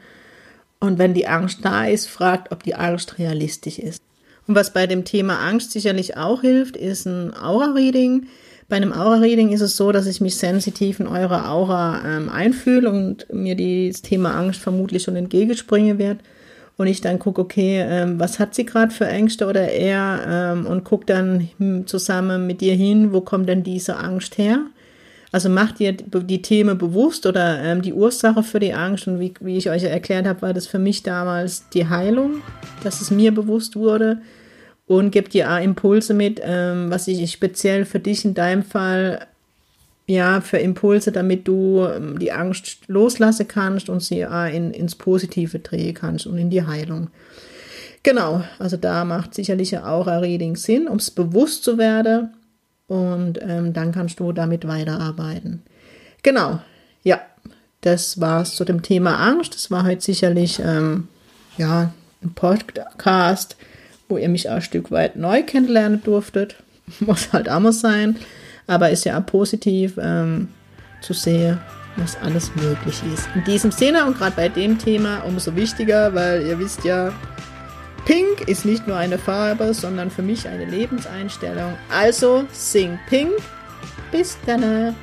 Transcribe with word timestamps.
Und 0.80 0.98
wenn 0.98 1.14
die 1.14 1.28
Angst 1.28 1.60
da 1.62 1.86
ist, 1.86 2.08
fragt, 2.08 2.52
ob 2.52 2.62
die 2.62 2.74
Angst 2.74 3.18
realistisch 3.18 3.78
ist. 3.78 4.02
Und 4.46 4.54
was 4.54 4.72
bei 4.72 4.86
dem 4.86 5.04
Thema 5.04 5.38
Angst 5.38 5.72
sicherlich 5.72 6.16
auch 6.16 6.40
hilft, 6.40 6.76
ist 6.76 7.06
ein 7.06 7.32
Aura-Reading. 7.36 8.26
Bei 8.68 8.76
einem 8.76 8.92
Aura-Reading 8.92 9.52
ist 9.52 9.60
es 9.60 9.76
so, 9.76 9.92
dass 9.92 10.06
ich 10.06 10.20
mich 10.20 10.36
sensitiv 10.36 11.00
in 11.00 11.06
eure 11.06 11.48
Aura 11.48 12.02
ähm, 12.04 12.28
einfühle 12.28 12.90
und 12.90 13.32
mir 13.32 13.54
das 13.54 14.02
Thema 14.02 14.34
Angst 14.34 14.60
vermutlich 14.60 15.02
schon 15.02 15.16
entgegenspringen 15.16 15.98
wird. 15.98 16.18
Und 16.76 16.86
ich 16.86 17.02
dann 17.02 17.18
gucke, 17.18 17.42
okay, 17.42 17.84
ähm, 17.86 18.18
was 18.18 18.38
hat 18.38 18.54
sie 18.54 18.64
gerade 18.64 18.92
für 18.92 19.06
Ängste 19.06 19.46
oder 19.46 19.68
er 19.68 20.54
ähm, 20.56 20.66
und 20.66 20.82
gucke 20.82 21.04
dann 21.04 21.50
zusammen 21.84 22.46
mit 22.46 22.62
dir 22.62 22.74
hin, 22.74 23.12
wo 23.12 23.20
kommt 23.20 23.48
denn 23.48 23.62
diese 23.62 23.96
Angst 23.96 24.38
her? 24.38 24.60
Also 25.32 25.48
macht 25.48 25.78
ihr 25.80 25.92
die 25.92 26.42
Themen 26.42 26.76
bewusst 26.76 27.24
oder 27.24 27.62
ähm, 27.62 27.82
die 27.82 27.92
Ursache 27.92 28.42
für 28.42 28.58
die 28.58 28.74
Angst? 28.74 29.06
Und 29.06 29.20
wie, 29.20 29.32
wie 29.40 29.56
ich 29.56 29.70
euch 29.70 29.84
erklärt 29.84 30.26
habe, 30.26 30.42
war 30.42 30.54
das 30.54 30.66
für 30.66 30.78
mich 30.78 31.02
damals 31.02 31.68
die 31.70 31.88
Heilung, 31.88 32.42
dass 32.82 33.00
es 33.00 33.10
mir 33.10 33.32
bewusst 33.32 33.76
wurde. 33.76 34.20
Und 34.86 35.12
gebe 35.12 35.28
dir 35.28 35.52
auch 35.52 35.62
Impulse 35.62 36.14
mit, 36.14 36.40
ähm, 36.42 36.90
was 36.90 37.06
ich 37.06 37.30
speziell 37.30 37.84
für 37.84 38.00
dich 38.00 38.24
in 38.24 38.34
deinem 38.34 38.64
Fall 38.64 39.26
ja, 40.08 40.40
für 40.40 40.58
Impulse, 40.58 41.12
damit 41.12 41.46
du 41.46 41.84
ähm, 41.84 42.18
die 42.18 42.32
Angst 42.32 42.88
loslassen 42.88 43.46
kannst 43.46 43.88
und 43.88 44.02
sie 44.02 44.26
in, 44.52 44.72
ins 44.72 44.96
Positive 44.96 45.60
drehen 45.60 45.94
kannst 45.94 46.26
und 46.26 46.36
in 46.36 46.50
die 46.50 46.66
Heilung. 46.66 47.10
Genau, 48.02 48.42
also 48.58 48.76
da 48.76 49.04
macht 49.04 49.34
sicherlich 49.34 49.78
auch 49.78 50.08
ein 50.08 50.18
Reading 50.18 50.56
Sinn, 50.56 50.88
um 50.88 50.96
es 50.96 51.12
bewusst 51.12 51.62
zu 51.62 51.78
werden 51.78 52.30
und 52.90 53.38
ähm, 53.40 53.72
dann 53.72 53.92
kannst 53.92 54.18
du 54.18 54.32
damit 54.32 54.66
weiterarbeiten. 54.66 55.62
Genau, 56.24 56.58
ja, 57.04 57.20
das 57.82 58.20
war's 58.20 58.56
zu 58.56 58.64
dem 58.64 58.82
Thema 58.82 59.16
Angst. 59.16 59.54
Das 59.54 59.70
war 59.70 59.84
heute 59.84 60.00
sicherlich 60.00 60.58
ähm, 60.58 61.06
ja 61.56 61.92
ein 62.20 62.34
Podcast, 62.34 63.56
wo 64.08 64.16
ihr 64.16 64.28
mich 64.28 64.50
auch 64.50 64.54
ein 64.54 64.62
Stück 64.62 64.90
weit 64.90 65.14
neu 65.14 65.44
kennenlernen 65.44 66.02
durftet. 66.02 66.56
Muss 66.98 67.32
halt 67.32 67.48
auch 67.48 67.60
mal 67.60 67.72
sein. 67.72 68.16
Aber 68.66 68.90
ist 68.90 69.04
ja 69.04 69.16
auch 69.20 69.24
positiv 69.24 69.96
ähm, 70.02 70.48
zu 71.00 71.12
sehen, 71.12 71.60
was 71.94 72.16
alles 72.20 72.50
möglich 72.56 73.00
ist. 73.14 73.28
In 73.36 73.44
diesem 73.44 73.70
Sinne 73.70 74.04
und 74.04 74.18
gerade 74.18 74.34
bei 74.34 74.48
dem 74.48 74.78
Thema 74.78 75.20
umso 75.20 75.54
wichtiger, 75.54 76.12
weil 76.12 76.44
ihr 76.44 76.58
wisst 76.58 76.84
ja, 76.84 77.12
Pink 78.04 78.48
ist 78.48 78.64
nicht 78.64 78.86
nur 78.86 78.96
eine 78.96 79.18
Farbe, 79.18 79.74
sondern 79.74 80.10
für 80.10 80.22
mich 80.22 80.48
eine 80.48 80.64
Lebenseinstellung. 80.64 81.74
Also 81.90 82.44
sing 82.52 82.98
Pink. 83.08 83.32
Bis 84.10 84.36
dann. 84.46 84.96